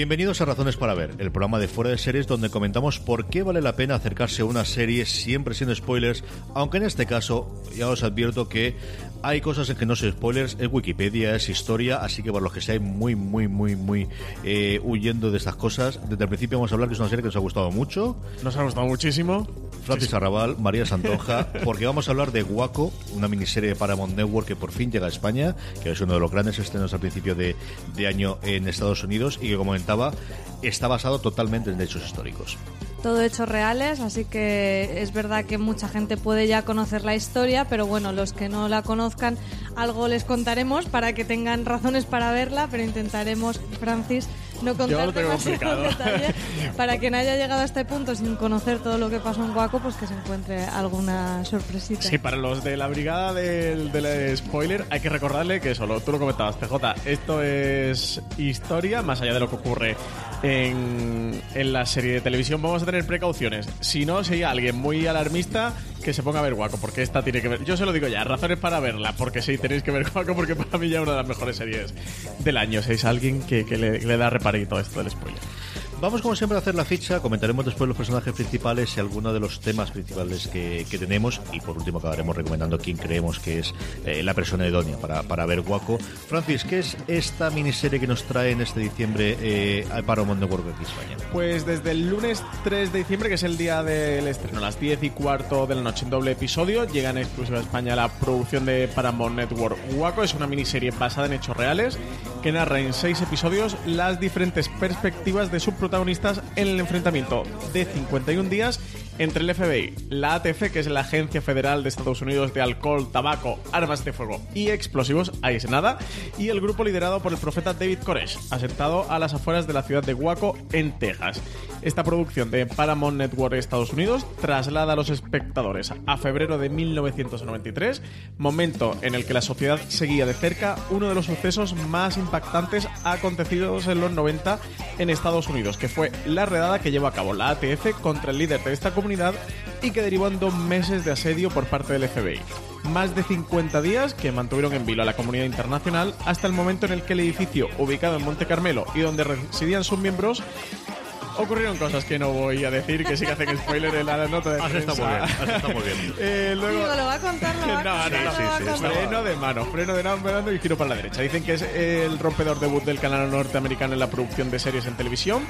Bienvenidos 0.00 0.40
a 0.40 0.46
Razones 0.46 0.78
para 0.78 0.94
Ver, 0.94 1.10
el 1.18 1.30
programa 1.30 1.58
de 1.58 1.68
fuera 1.68 1.90
de 1.90 1.98
series 1.98 2.26
donde 2.26 2.48
comentamos 2.48 2.98
por 2.98 3.26
qué 3.26 3.42
vale 3.42 3.60
la 3.60 3.76
pena 3.76 3.96
acercarse 3.96 4.40
a 4.40 4.46
una 4.46 4.64
serie 4.64 5.04
siempre 5.04 5.52
sin 5.52 5.76
spoilers, 5.76 6.24
aunque 6.54 6.78
en 6.78 6.84
este 6.84 7.04
caso 7.04 7.62
ya 7.76 7.86
os 7.86 8.02
advierto 8.02 8.48
que 8.48 8.76
hay 9.22 9.42
cosas 9.42 9.68
en 9.68 9.76
que 9.76 9.84
no 9.84 9.94
son 9.94 10.12
spoilers, 10.12 10.56
es 10.58 10.68
Wikipedia, 10.72 11.36
es 11.36 11.50
historia, 11.50 11.98
así 11.98 12.22
que 12.22 12.32
por 12.32 12.40
los 12.40 12.50
que 12.50 12.62
seáis 12.62 12.80
muy, 12.80 13.14
muy, 13.14 13.46
muy, 13.46 13.76
muy 13.76 14.08
eh, 14.42 14.80
huyendo 14.82 15.30
de 15.30 15.36
estas 15.36 15.56
cosas, 15.56 16.00
desde 16.08 16.24
el 16.24 16.28
principio 16.28 16.56
vamos 16.56 16.72
a 16.72 16.76
hablar 16.76 16.88
que 16.88 16.94
es 16.94 17.00
una 17.00 17.10
serie 17.10 17.22
que 17.22 17.28
nos 17.28 17.36
ha 17.36 17.40
gustado 17.40 17.70
mucho. 17.70 18.16
Nos 18.42 18.56
ha 18.56 18.62
gustado 18.62 18.86
muchísimo. 18.86 19.46
Francis 19.82 20.12
Arrabal, 20.14 20.56
María 20.58 20.86
Santonja, 20.86 21.48
porque 21.64 21.86
vamos 21.86 22.08
a 22.08 22.10
hablar 22.12 22.32
de 22.32 22.42
Waco, 22.42 22.92
una 23.14 23.28
miniserie 23.28 23.70
de 23.70 23.76
Paramount 23.76 24.14
Network 24.14 24.46
que 24.46 24.56
por 24.56 24.72
fin 24.72 24.90
llega 24.90 25.06
a 25.06 25.08
España, 25.08 25.56
que 25.82 25.90
es 25.90 26.00
uno 26.00 26.14
de 26.14 26.20
los 26.20 26.30
grandes 26.30 26.58
estrenos 26.58 26.92
al 26.92 27.00
principio 27.00 27.34
de, 27.34 27.56
de 27.96 28.06
año 28.06 28.38
en 28.42 28.68
Estados 28.68 29.02
Unidos 29.04 29.38
y 29.40 29.48
que, 29.48 29.56
como 29.56 29.70
comentaba, 29.70 30.12
está 30.62 30.88
basado 30.88 31.20
totalmente 31.20 31.70
en 31.70 31.80
hechos 31.80 32.04
históricos. 32.04 32.58
Todo 33.02 33.22
hechos 33.22 33.48
reales, 33.48 34.00
así 34.00 34.26
que 34.26 35.00
es 35.00 35.12
verdad 35.14 35.46
que 35.46 35.56
mucha 35.56 35.88
gente 35.88 36.18
puede 36.18 36.46
ya 36.46 36.62
conocer 36.66 37.02
la 37.02 37.14
historia, 37.14 37.64
pero 37.64 37.86
bueno, 37.86 38.12
los 38.12 38.34
que 38.34 38.50
no 38.50 38.68
la 38.68 38.82
conozcan, 38.82 39.38
algo 39.74 40.06
les 40.06 40.24
contaremos 40.24 40.84
para 40.84 41.14
que 41.14 41.24
tengan 41.24 41.64
razones 41.64 42.04
para 42.04 42.30
verla, 42.32 42.68
pero 42.70 42.82
intentaremos, 42.82 43.58
Francis, 43.78 44.28
no 44.62 44.76
contar 44.76 45.12
demasiado 45.12 45.82
detalle 45.82 46.34
para 46.76 46.98
quien 46.98 47.14
haya 47.14 47.36
llegado 47.36 47.60
a 47.62 47.64
este 47.64 47.84
punto 47.84 48.14
sin 48.14 48.36
conocer 48.36 48.78
todo 48.78 48.98
lo 48.98 49.10
que 49.10 49.18
pasó 49.20 49.44
en 49.44 49.52
Guaco, 49.52 49.80
pues 49.80 49.96
que 49.96 50.06
se 50.06 50.14
encuentre 50.14 50.64
alguna 50.64 51.44
sorpresita. 51.44 52.02
Sí, 52.02 52.18
para 52.18 52.36
los 52.36 52.62
de 52.64 52.76
la 52.76 52.86
brigada 52.88 53.32
del, 53.32 53.92
del 53.92 54.36
spoiler, 54.36 54.84
hay 54.90 55.00
que 55.00 55.08
recordarle 55.08 55.60
que 55.60 55.74
solo 55.74 56.00
tú 56.00 56.12
lo 56.12 56.18
comentabas, 56.18 56.56
PJ, 56.56 56.94
esto 57.04 57.42
es 57.42 58.20
historia, 58.38 59.02
más 59.02 59.20
allá 59.20 59.34
de 59.34 59.40
lo 59.40 59.48
que 59.48 59.56
ocurre 59.56 59.96
en, 60.42 61.40
en 61.54 61.72
la 61.72 61.86
serie 61.86 62.14
de 62.14 62.20
televisión, 62.20 62.62
vamos 62.62 62.82
a 62.82 62.86
tener 62.86 63.06
precauciones. 63.06 63.68
Si 63.80 64.06
no, 64.06 64.24
si 64.24 64.34
hay 64.34 64.42
alguien 64.42 64.76
muy 64.76 65.06
alarmista, 65.06 65.74
que 66.02 66.12
se 66.12 66.22
ponga 66.22 66.40
a 66.40 66.42
ver 66.42 66.54
Guaco, 66.54 66.78
porque 66.78 67.02
esta 67.02 67.22
tiene 67.22 67.42
que 67.42 67.48
ver. 67.48 67.64
Yo 67.64 67.76
se 67.76 67.84
lo 67.84 67.92
digo 67.92 68.08
ya, 68.08 68.24
razones 68.24 68.58
para 68.58 68.80
verla, 68.80 69.14
porque 69.16 69.42
sí, 69.42 69.58
tenéis 69.58 69.82
que 69.82 69.90
ver 69.90 70.08
Guaco, 70.10 70.34
porque 70.34 70.56
para 70.56 70.78
mí 70.78 70.88
ya 70.88 70.98
es 70.98 71.02
una 71.02 71.12
de 71.12 71.18
las 71.18 71.28
mejores 71.28 71.56
series 71.56 71.94
del 72.38 72.56
año. 72.56 72.82
Si 72.82 72.92
es 72.92 73.04
alguien 73.04 73.42
que, 73.42 73.64
que 73.64 73.76
le, 73.76 74.00
le 74.00 74.16
da 74.16 74.30
reparito 74.50 74.76
a 74.76 74.80
esto 74.80 75.02
del 75.02 75.10
spoiler. 75.10 75.40
Vamos 76.00 76.22
como 76.22 76.34
siempre 76.34 76.56
a 76.56 76.60
hacer 76.60 76.74
la 76.74 76.86
ficha, 76.86 77.20
comentaremos 77.20 77.62
después 77.62 77.86
los 77.86 77.96
personajes 77.96 78.32
principales 78.32 78.96
y 78.96 79.00
algunos 79.00 79.34
de 79.34 79.40
los 79.40 79.60
temas 79.60 79.90
principales 79.90 80.48
que, 80.48 80.86
que 80.90 80.96
tenemos 80.96 81.42
y 81.52 81.60
por 81.60 81.76
último 81.76 81.98
acabaremos 81.98 82.34
recomendando 82.34 82.78
quién 82.78 82.96
creemos 82.96 83.38
que 83.38 83.58
es 83.58 83.74
eh, 84.06 84.22
la 84.22 84.32
persona 84.32 84.66
idónea 84.66 84.96
para, 84.96 85.22
para 85.24 85.44
ver 85.44 85.60
Guaco. 85.60 85.98
Francis, 85.98 86.64
¿qué 86.64 86.78
es 86.78 86.96
esta 87.06 87.50
miniserie 87.50 88.00
que 88.00 88.06
nos 88.06 88.24
trae 88.24 88.52
en 88.52 88.62
este 88.62 88.80
diciembre 88.80 89.36
eh, 89.42 89.86
Paramount 90.06 90.40
Network 90.40 90.64
aquí 90.72 90.84
España? 90.84 91.18
Pues 91.32 91.66
desde 91.66 91.90
el 91.90 92.08
lunes 92.08 92.42
3 92.64 92.94
de 92.94 93.00
diciembre, 93.00 93.28
que 93.28 93.34
es 93.34 93.42
el 93.42 93.58
día 93.58 93.82
del 93.82 94.26
estreno, 94.26 94.56
a 94.56 94.62
las 94.62 94.80
10 94.80 95.02
y 95.02 95.10
cuarto 95.10 95.66
de 95.66 95.74
la 95.74 95.82
noche 95.82 96.06
en 96.06 96.10
doble 96.10 96.32
episodio, 96.32 96.86
llega 96.86 97.10
en 97.10 97.18
exclusiva 97.18 97.58
a 97.58 97.60
España 97.60 97.94
la 97.94 98.08
producción 98.08 98.64
de 98.64 98.88
Paramount 98.88 99.36
Network. 99.36 99.76
Guaco 99.92 100.22
es 100.22 100.32
una 100.32 100.46
miniserie 100.46 100.92
basada 100.92 101.26
en 101.26 101.34
hechos 101.34 101.54
reales 101.54 101.98
que 102.40 102.52
narra 102.52 102.80
en 102.80 102.92
seis 102.92 103.20
episodios 103.20 103.76
las 103.86 104.20
diferentes 104.20 104.68
perspectivas 104.68 105.50
de 105.50 105.60
su 105.60 105.72
protagonistas 105.72 106.42
en 106.56 106.68
el 106.68 106.80
enfrentamiento 106.80 107.44
de 107.72 107.84
51 107.84 108.48
días 108.48 108.80
entre 109.20 109.44
el 109.44 109.54
FBI, 109.54 109.94
la 110.08 110.36
ATF, 110.36 110.72
que 110.72 110.80
es 110.80 110.86
la 110.86 111.00
Agencia 111.00 111.42
Federal 111.42 111.82
de 111.82 111.90
Estados 111.90 112.22
Unidos 112.22 112.54
de 112.54 112.62
Alcohol, 112.62 113.12
Tabaco, 113.12 113.58
Armas 113.70 114.02
de 114.02 114.14
Fuego 114.14 114.40
y 114.54 114.70
Explosivos, 114.70 115.32
ahí 115.42 115.56
es 115.56 115.68
nada, 115.68 115.98
y 116.38 116.48
el 116.48 116.62
grupo 116.62 116.84
liderado 116.84 117.20
por 117.20 117.30
el 117.30 117.38
profeta 117.38 117.74
David 117.74 117.98
Koresh, 117.98 118.38
asentado 118.50 119.04
a 119.10 119.18
las 119.18 119.34
afueras 119.34 119.66
de 119.66 119.74
la 119.74 119.82
ciudad 119.82 120.02
de 120.02 120.14
Waco, 120.14 120.56
en 120.72 120.98
Texas. 120.98 121.42
Esta 121.82 122.02
producción 122.02 122.50
de 122.50 122.64
Paramount 122.64 123.18
Network 123.18 123.54
Estados 123.54 123.92
Unidos 123.92 124.24
traslada 124.40 124.94
a 124.94 124.96
los 124.96 125.10
espectadores 125.10 125.92
a 126.06 126.16
febrero 126.16 126.56
de 126.56 126.70
1993, 126.70 128.00
momento 128.38 128.96
en 129.02 129.14
el 129.14 129.26
que 129.26 129.34
la 129.34 129.42
sociedad 129.42 129.78
seguía 129.88 130.24
de 130.24 130.32
cerca 130.32 130.76
uno 130.88 131.10
de 131.10 131.14
los 131.14 131.26
sucesos 131.26 131.74
más 131.74 132.16
impactantes 132.16 132.88
acontecidos 133.04 133.86
en 133.86 134.00
los 134.00 134.12
90 134.12 134.58
en 134.98 135.10
Estados 135.10 135.48
Unidos, 135.48 135.76
que 135.76 135.88
fue 135.88 136.10
la 136.24 136.46
redada 136.46 136.78
que 136.78 136.90
llevó 136.90 137.06
a 137.06 137.12
cabo 137.12 137.34
la 137.34 137.50
ATF 137.50 138.00
contra 138.00 138.30
el 138.30 138.38
líder 138.38 138.64
de 138.64 138.72
esta 138.72 138.92
comunidad 138.92 139.09
y 139.82 139.90
que 139.90 140.02
derivó 140.02 140.28
en 140.28 140.38
dos 140.38 140.54
meses 140.54 141.04
de 141.04 141.12
asedio 141.12 141.50
por 141.50 141.66
parte 141.66 141.92
del 141.92 142.08
FBI. 142.08 142.40
Más 142.90 143.14
de 143.14 143.22
50 143.22 143.82
días 143.82 144.14
que 144.14 144.32
mantuvieron 144.32 144.72
en 144.72 144.86
vilo 144.86 145.02
a 145.02 145.06
la 145.06 145.16
comunidad 145.16 145.44
internacional 145.44 146.14
hasta 146.24 146.46
el 146.46 146.52
momento 146.52 146.86
en 146.86 146.92
el 146.92 147.02
que 147.02 147.14
el 147.14 147.20
edificio 147.20 147.68
ubicado 147.78 148.16
en 148.16 148.24
Monte 148.24 148.46
Carmelo 148.46 148.84
y 148.94 149.00
donde 149.00 149.24
residían 149.24 149.84
sus 149.84 149.98
miembros 149.98 150.42
ocurrieron 151.40 151.76
cosas 151.76 152.04
que 152.04 152.18
no 152.18 152.32
voy 152.32 152.64
a 152.64 152.70
decir, 152.70 153.04
que 153.04 153.16
sí 153.16 153.24
que 153.26 153.32
hacen 153.32 153.56
spoiler 153.58 153.94
en 153.94 154.06
la 154.06 154.26
nota 154.28 154.52
de 154.52 154.60
Has 154.62 154.70
prensa. 154.70 154.92
estado 154.92 155.08
muy 155.08 155.16
bien, 155.16 155.22
has 155.22 155.48
estado 155.56 155.74
muy 155.74 155.82
bien. 155.82 156.14
Eh, 156.20 156.54
luego... 156.56 156.78
Digo, 156.80 156.94
lo 156.96 157.04
va 157.06 157.14
a 157.14 157.18
contar, 157.18 157.54
lo 157.56 157.66
va 157.66 157.80
a 157.80 157.84
No, 157.84 157.94
no, 157.96 158.02
contar, 158.02 158.12
no, 158.12 158.24
lo 158.24 158.30
sí, 158.36 158.42
sí, 158.58 158.64
contar. 158.70 158.92
freno 158.92 159.22
de 159.24 159.36
mano, 159.36 159.64
freno 159.66 159.94
de 159.94 160.02
mano 160.02 160.52
y 160.52 160.58
giro 160.58 160.76
para 160.76 160.90
la 160.90 160.96
derecha. 160.96 161.22
Dicen 161.22 161.42
que 161.44 161.54
es 161.54 161.62
el 161.62 162.18
rompedor 162.18 162.60
debut 162.60 162.84
del 162.84 162.98
canal 162.98 163.30
norteamericano 163.30 163.94
en 163.94 164.00
la 164.00 164.10
producción 164.10 164.50
de 164.50 164.58
series 164.58 164.86
en 164.86 164.94
televisión, 164.96 165.42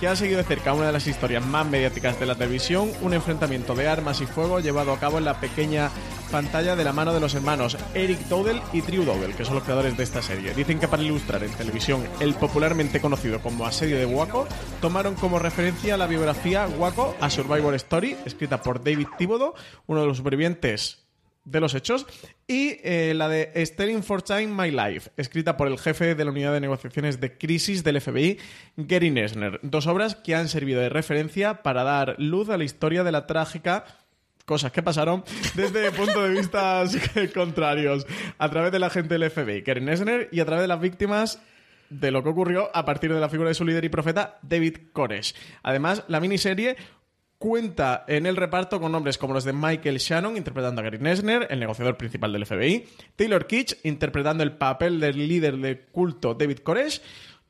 que 0.00 0.08
ha 0.08 0.16
seguido 0.16 0.38
de 0.38 0.44
cerca 0.44 0.72
una 0.74 0.86
de 0.86 0.92
las 0.92 1.06
historias 1.06 1.44
más 1.44 1.66
mediáticas 1.66 2.18
de 2.20 2.26
la 2.26 2.34
televisión, 2.34 2.90
un 3.02 3.14
enfrentamiento 3.14 3.74
de 3.74 3.88
armas 3.88 4.20
y 4.20 4.26
fuego 4.26 4.60
llevado 4.60 4.92
a 4.92 4.98
cabo 5.00 5.18
en 5.18 5.24
la 5.24 5.40
pequeña 5.40 5.90
pantalla 6.28 6.76
de 6.76 6.84
la 6.84 6.92
mano 6.92 7.12
de 7.12 7.20
los 7.20 7.34
hermanos 7.34 7.76
Eric 7.94 8.18
Dowdle 8.28 8.62
y 8.72 8.80
Drew 8.80 9.04
Dowdle, 9.04 9.34
que 9.34 9.44
son 9.44 9.54
los 9.54 9.64
creadores 9.64 9.96
de 9.96 10.04
esta 10.04 10.22
serie. 10.22 10.54
Dicen 10.54 10.78
que 10.78 10.88
para 10.88 11.02
ilustrar 11.02 11.42
en 11.42 11.50
televisión 11.52 12.06
el 12.20 12.34
popularmente 12.34 13.00
conocido 13.00 13.40
como 13.40 13.66
Asedio 13.66 13.96
de 13.96 14.06
Waco, 14.06 14.46
tomaron 14.80 15.14
como 15.14 15.38
referencia 15.38 15.96
la 15.96 16.06
biografía 16.06 16.66
Waco, 16.66 17.16
A 17.20 17.30
Survivor 17.30 17.74
Story, 17.74 18.16
escrita 18.24 18.62
por 18.62 18.82
David 18.84 19.08
Thibodeau, 19.16 19.54
uno 19.86 20.02
de 20.02 20.06
los 20.06 20.18
supervivientes 20.18 21.04
de 21.44 21.60
los 21.60 21.74
hechos, 21.74 22.06
y 22.46 22.76
eh, 22.82 23.14
la 23.14 23.28
de 23.28 23.52
Sterling 23.64 24.02
for 24.02 24.22
Time 24.22 24.48
My 24.48 24.70
Life, 24.70 25.10
escrita 25.16 25.56
por 25.56 25.68
el 25.68 25.78
jefe 25.78 26.14
de 26.14 26.24
la 26.24 26.30
unidad 26.30 26.52
de 26.52 26.60
negociaciones 26.60 27.20
de 27.20 27.38
crisis 27.38 27.84
del 27.84 28.00
FBI, 28.00 28.38
Gary 28.76 29.10
Nesner. 29.10 29.58
Dos 29.62 29.86
obras 29.86 30.14
que 30.14 30.34
han 30.34 30.48
servido 30.48 30.80
de 30.80 30.90
referencia 30.90 31.62
para 31.62 31.84
dar 31.84 32.16
luz 32.18 32.50
a 32.50 32.58
la 32.58 32.64
historia 32.64 33.02
de 33.02 33.12
la 33.12 33.26
trágica 33.26 33.86
cosas 34.48 34.72
que 34.72 34.82
pasaron 34.82 35.22
desde 35.54 35.92
puntos 35.92 36.22
de 36.24 36.30
vista 36.30 36.82
contrarios 37.34 38.06
a 38.38 38.48
través 38.48 38.72
de 38.72 38.78
la 38.78 38.88
gente 38.88 39.16
del 39.16 39.30
FBI, 39.30 39.60
Gary 39.60 39.82
Nesner, 39.82 40.28
y 40.32 40.40
a 40.40 40.46
través 40.46 40.62
de 40.62 40.68
las 40.68 40.80
víctimas 40.80 41.40
de 41.90 42.10
lo 42.10 42.22
que 42.22 42.30
ocurrió 42.30 42.70
a 42.74 42.84
partir 42.84 43.12
de 43.12 43.20
la 43.20 43.28
figura 43.28 43.50
de 43.50 43.54
su 43.54 43.64
líder 43.64 43.84
y 43.84 43.90
profeta, 43.90 44.38
David 44.42 44.78
Koresh. 44.92 45.34
Además, 45.62 46.02
la 46.08 46.18
miniserie 46.18 46.76
cuenta 47.38 48.04
en 48.08 48.26
el 48.26 48.36
reparto 48.36 48.80
con 48.80 48.90
nombres 48.90 49.18
como 49.18 49.34
los 49.34 49.44
de 49.44 49.52
Michael 49.52 49.98
Shannon 49.98 50.36
interpretando 50.36 50.80
a 50.80 50.84
Gary 50.84 50.98
Nesner, 50.98 51.46
el 51.50 51.60
negociador 51.60 51.96
principal 51.96 52.32
del 52.32 52.46
FBI, 52.46 52.86
Taylor 53.16 53.46
Kitsch 53.46 53.76
interpretando 53.84 54.42
el 54.42 54.52
papel 54.52 54.98
del 54.98 55.28
líder 55.28 55.58
de 55.58 55.86
culto 55.92 56.34
David 56.34 56.58
Koresh, 56.58 57.02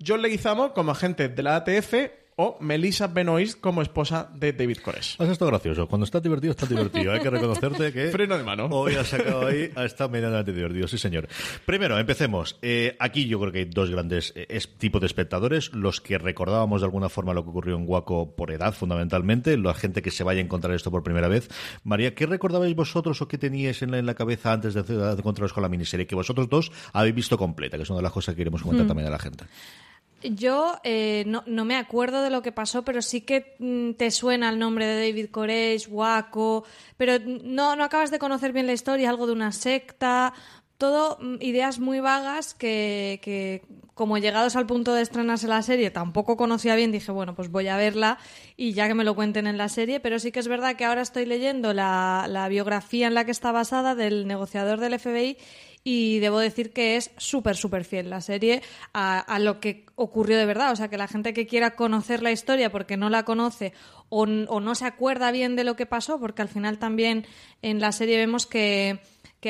John 0.05 0.21
Leguizamo 0.21 0.75
como 0.75 0.91
agente 0.91 1.29
de 1.29 1.43
la 1.43 1.57
ATF, 1.57 1.95
o 2.41 2.57
Melissa 2.61 3.09
Benoist 3.09 3.61
como 3.61 3.83
esposa 3.83 4.31
de 4.33 4.53
David 4.53 4.79
Koresh. 4.79 5.17
Has 5.19 5.29
estado 5.29 5.51
gracioso. 5.51 5.89
Cuando 5.89 6.05
está 6.05 6.21
divertido, 6.21 6.53
está 6.53 6.67
divertido. 6.67 7.13
Hay 7.13 7.21
que 7.21 7.31
reconocerte 7.31 7.93
que... 7.93 8.09
Freno 8.13 8.39
de 8.39 8.45
mano. 8.45 8.67
Hoy 8.71 8.95
has 8.95 9.09
sacado 9.09 9.49
ahí, 9.49 9.73
ha 9.75 9.85
estado 9.85 10.09
medianamente 10.09 10.53
divertido, 10.53 10.87
sí 10.87 10.99
señor. 10.99 11.29
Primero, 11.67 11.99
empecemos. 11.99 12.57
Eh, 12.63 12.97
aquí 13.01 13.27
yo 13.27 13.41
creo 13.41 13.53
que 13.53 13.59
hay 13.59 13.65
dos 13.65 13.91
grandes 13.91 14.33
eh, 14.37 14.61
tipos 14.79 15.01
de 15.01 15.09
espectadores. 15.09 15.73
Los 15.73 16.01
que 16.01 16.17
recordábamos 16.17 16.81
de 16.81 16.87
alguna 16.87 17.09
forma 17.09 17.35
lo 17.35 17.43
que 17.43 17.51
ocurrió 17.51 17.77
en 17.77 17.83
Waco 17.89 18.37
por 18.37 18.53
edad, 18.53 18.73
fundamentalmente. 18.73 19.59
La 19.59 19.75
gente 19.75 20.01
que 20.01 20.13
se 20.13 20.23
vaya 20.23 20.41
a 20.41 20.45
encontrar 20.45 20.77
esto 20.77 20.93
por 20.93 21.03
primera 21.03 21.27
vez. 21.27 21.49
María, 21.83 22.15
¿qué 22.15 22.27
recordabais 22.27 22.77
vosotros 22.77 23.21
o 23.21 23.27
qué 23.27 23.37
teníais 23.37 23.83
en 23.83 24.07
la, 24.07 24.15
cabeza 24.15 24.53
antes 24.53 24.75
de, 24.75 24.85
de 24.85 25.13
encontraros 25.13 25.53
con 25.53 25.65
la 25.65 25.69
miniserie? 25.69 26.07
Que 26.07 26.15
vosotros 26.15 26.49
dos 26.49 26.71
habéis 26.93 27.17
visto 27.17 27.37
completa, 27.37 27.77
que 27.77 27.83
es 27.83 27.91
una 27.91 27.99
de 27.99 28.05
las 28.05 28.13
cosas 28.13 28.37
que 28.37 28.39
queremos 28.39 28.63
comentar 28.63 28.85
hmm. 28.85 28.89
también 28.89 29.09
a 29.09 29.11
la 29.11 29.19
gente. 29.19 29.45
Yo 30.23 30.81
eh, 30.83 31.23
no, 31.27 31.45
no, 31.47 31.65
me 31.65 31.77
acuerdo 31.77 32.23
de 32.23 32.31
lo 32.31 32.43
que 32.43 32.51
pasó, 32.51 32.85
pero 32.85 33.03
sí 33.03 33.21
que 33.21 33.55
mm, 33.59 33.93
te 33.93 34.11
suena 34.11 34.49
el 34.49 34.59
nombre 34.59 34.87
de 34.87 35.07
David 35.07 35.31
Koresh, 35.31 35.89
Waco, 35.89 36.65
pero 36.97 37.19
no, 37.25 37.77
no 37.77 37.85
acabas 37.85 38.11
de 38.11 38.19
conocer 38.19 38.53
bien 38.53 38.67
la 38.67 38.73
historia, 38.73 39.11
algo 39.11 39.29
de 39.29 39.33
una 39.33 39.53
secta, 39.53 40.35
todo 40.77 41.19
mm, 41.21 41.37
ideas 41.41 41.79
muy 41.79 42.01
vagas 42.01 42.55
que, 42.55 43.21
que, 43.23 43.63
como 43.95 44.19
llegados 44.19 44.57
al 44.57 44.67
punto 44.67 44.93
de 44.93 45.03
estrenarse 45.03 45.47
la 45.47 45.63
serie 45.63 45.91
tampoco 45.91 46.37
conocía 46.37 46.75
bien, 46.75 46.91
dije, 46.91 47.13
bueno, 47.13 47.37
pues 47.37 47.51
voy 47.51 47.69
a 47.69 47.77
verla 47.77 48.19
y 48.57 48.73
ya 48.73 48.89
que 48.89 48.95
me 48.95 49.05
lo 49.05 49.15
cuenten 49.15 49.47
en 49.47 49.57
la 49.57 49.69
serie, 49.69 50.01
pero 50.01 50.19
sí 50.19 50.33
que 50.33 50.41
es 50.41 50.49
verdad 50.49 50.75
que 50.75 50.85
ahora 50.85 51.03
estoy 51.03 51.27
leyendo 51.27 51.75
la, 51.75 52.27
la 52.29 52.49
biografía 52.49 53.07
en 53.07 53.15
la 53.15 53.25
que 53.25 53.31
está 53.31 53.53
basada 53.53 53.95
del 53.95 54.27
negociador 54.27 54.81
del 54.81 54.99
FBI 54.99 55.37
y 55.91 56.19
debo 56.19 56.39
decir 56.39 56.75
que 56.75 56.97
es 56.97 57.11
súper, 57.17 57.57
súper 57.57 57.83
fiel 57.83 58.11
la 58.11 58.21
serie 58.21 58.61
a, 58.93 59.39
lo 59.39 59.59
que 59.59 59.87
ocurrió 59.95 60.37
de 60.37 60.45
verdad. 60.45 60.71
O 60.71 60.77
sea, 60.77 60.89
que 60.89 60.99
la 60.99 61.09
gente 61.09 61.33
que 61.33 61.47
quiera 61.47 61.77
conocer 61.77 62.23
la 62.23 62.31
historia 62.31 62.71
porque 62.71 62.99
no 62.99 63.09
la 63.09 63.25
conoce 63.25 63.73
o, 64.11 64.27
no 64.27 64.75
se 64.75 64.85
acuerda 64.85 65.31
bien 65.31 65.57
de 65.57 65.65
lo 65.65 65.77
que 65.77 65.87
pasó, 65.87 66.21
porque 66.21 66.43
al 66.43 66.49
final 66.49 66.79
también 66.79 67.27
en 67.63 67.81
la 67.81 67.93
serie 67.93 68.19
vemos 68.19 68.47
que 68.47 69.01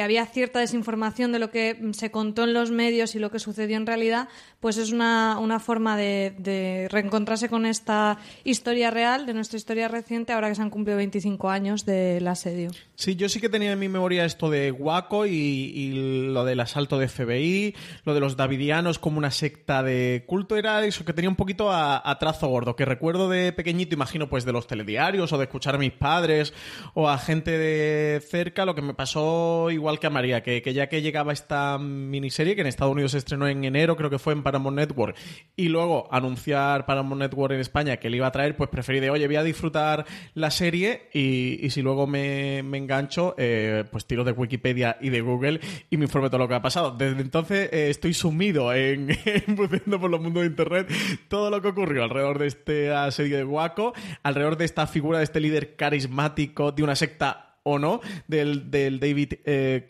había 0.01 0.27
cierta 0.27 0.61
desinformación 0.61 1.33
de 1.33 1.41
lo 1.41 1.51
que 1.51 1.77
se 1.91 2.13
contó 2.13 2.45
en 2.45 2.55
los 2.55 2.71
medios 2.71 3.17
y 3.17 3.19
lo 3.19 3.33
que 3.33 3.41
sucedió 3.41 3.77
en 3.77 3.87
realidad, 3.87 4.29
pues 4.61 4.77
es 4.77 4.91
una, 4.91 5.39
una 5.39 5.61
forma 5.61 5.97
de, 5.97 6.89
reencontrarse 6.91 7.49
con 7.49 7.65
esta 7.65 8.19
historia 8.43 8.91
real, 8.91 9.25
de 9.25 9.35
nuestra 9.35 9.57
historia 9.57 9.87
reciente, 9.87 10.33
ahora 10.33 10.49
que 10.49 10.57
se 10.57 10.63
han 10.63 10.71
cumplido 10.71 10.97
25 10.97 11.49
años 11.49 11.85
del 11.85 12.27
asedio. 12.27 12.71
Sí, 12.97 13.15
yo 13.15 13.29
sí 13.29 13.41
que 13.41 13.49
tenía 13.49 13.73
en 13.73 13.79
mi 13.79 13.89
memoria 13.89 14.25
esto 14.25 14.51
de 14.51 14.73
Waco 14.73 15.27
y, 15.27 16.29
lo 16.33 16.45
del 16.45 16.59
asalto 16.61 16.99
de 16.99 17.09
FBI, 17.09 17.77
lo 18.05 18.15
de 18.15 18.21
los 18.21 18.37
davidianos 18.37 18.99
como 18.99 19.19
una 19.19 19.31
secta 19.31 19.83
de 19.83 20.25
culto, 20.27 20.57
era 20.57 20.85
eso 20.85 21.05
que 21.05 21.13
tenía 21.13 21.31
un 21.31 21.37
poquito 21.37 21.71
a, 21.71 22.17
trazo 22.19 22.49
gordo, 22.49 22.75
que 22.75 22.85
recuerdo 22.85 23.29
de 23.29 23.53
pequeñito, 23.53 23.95
imagino, 23.95 24.29
pues 24.29 24.45
de 24.45 24.53
los 24.53 24.67
telediarios 24.67 25.33
o 25.33 25.39
de 25.39 25.45
escuchar 25.45 25.77
a 25.77 25.79
mis 25.79 25.93
padres 25.93 26.53
o 26.95 27.09
a 27.09 27.19
gente 27.19 27.57
de 27.57 28.21
cerca, 28.21 28.65
lo 28.65 28.75
que 28.75 28.83
me 28.83 28.95
pasó 28.95 29.71
igual 29.71 30.01
que 30.01 30.09
a 30.09 30.11
María, 30.11 30.43
que, 30.43 30.61
ya 30.75 30.89
que 30.89 31.01
llegaba 31.01 31.33
esta 31.33 31.79
miniserie, 31.79 32.57
que 32.57 32.63
en 32.63 32.67
Estados 32.67 32.93
Unidos 32.93 33.13
se 33.13 33.19
estrenó 33.19 33.47
en 33.47 33.63
enero, 33.65 33.97
creo 33.97 34.11
que 34.11 34.19
fue 34.19 34.33
en 34.33 34.43
Paramount 34.49 34.77
Network, 34.77 35.17
y 35.57 35.69
luego 35.69 36.09
anunciar 36.11 36.87
Paramount 36.87 37.21
Network 37.21 37.53
en 37.53 37.61
España 37.61 37.99
que 37.99 38.09
le 38.09 38.17
iba 38.17 38.27
a 38.27 38.33
traer, 38.33 38.57
pues 38.57 38.71
preferí 38.71 39.01
de, 39.01 39.11
oye, 39.11 39.27
voy 39.27 39.37
a 39.37 39.43
disfrutar 39.43 40.07
la 40.35 40.51
serie 40.51 41.09
y, 41.13 41.69
si 41.71 41.83
luego 41.83 42.07
me, 42.07 42.59
engancho, 42.59 43.35
eh, 43.37 43.85
pues 43.91 44.07
tiro 44.07 44.25
de 44.25 44.33
Wikipedia 44.33 44.97
y 45.01 45.11
de 45.11 45.21
Google 45.21 45.61
y 45.91 45.97
me 45.97 46.05
informe 46.07 46.29
todo 46.29 46.39
lo 46.39 46.49
que 46.49 46.55
ha 46.55 46.63
pasado. 46.63 46.93
Desde 46.93 47.21
entonces 47.21 47.69
eh, 47.73 47.91
estoy 47.91 48.15
sumido 48.15 48.73
en, 48.73 49.11
en 49.25 49.57
por 49.57 50.11
los 50.11 50.21
mundos 50.21 50.43
de 50.43 50.49
Internet 50.49 50.89
todo 51.29 51.51
lo 51.51 51.61
que 51.61 51.69
ocurrió 51.69 52.05
alrededor 52.05 52.39
de 52.39 52.47
esta 52.47 53.11
serie 53.11 53.37
de 53.37 53.45
Waco, 53.45 53.93
alrededor 54.23 54.57
de 54.57 54.65
esta 54.65 54.87
figura 54.87 55.19
de 55.19 55.25
este 55.25 55.41
líder 55.41 55.77
carismático 55.77 56.73
de 56.73 56.83
una 56.83 56.97
secta 56.97 57.48
o 57.69 57.79
no 57.79 58.01
del, 58.27 58.71
David 58.71 59.35
eh, 59.45 59.85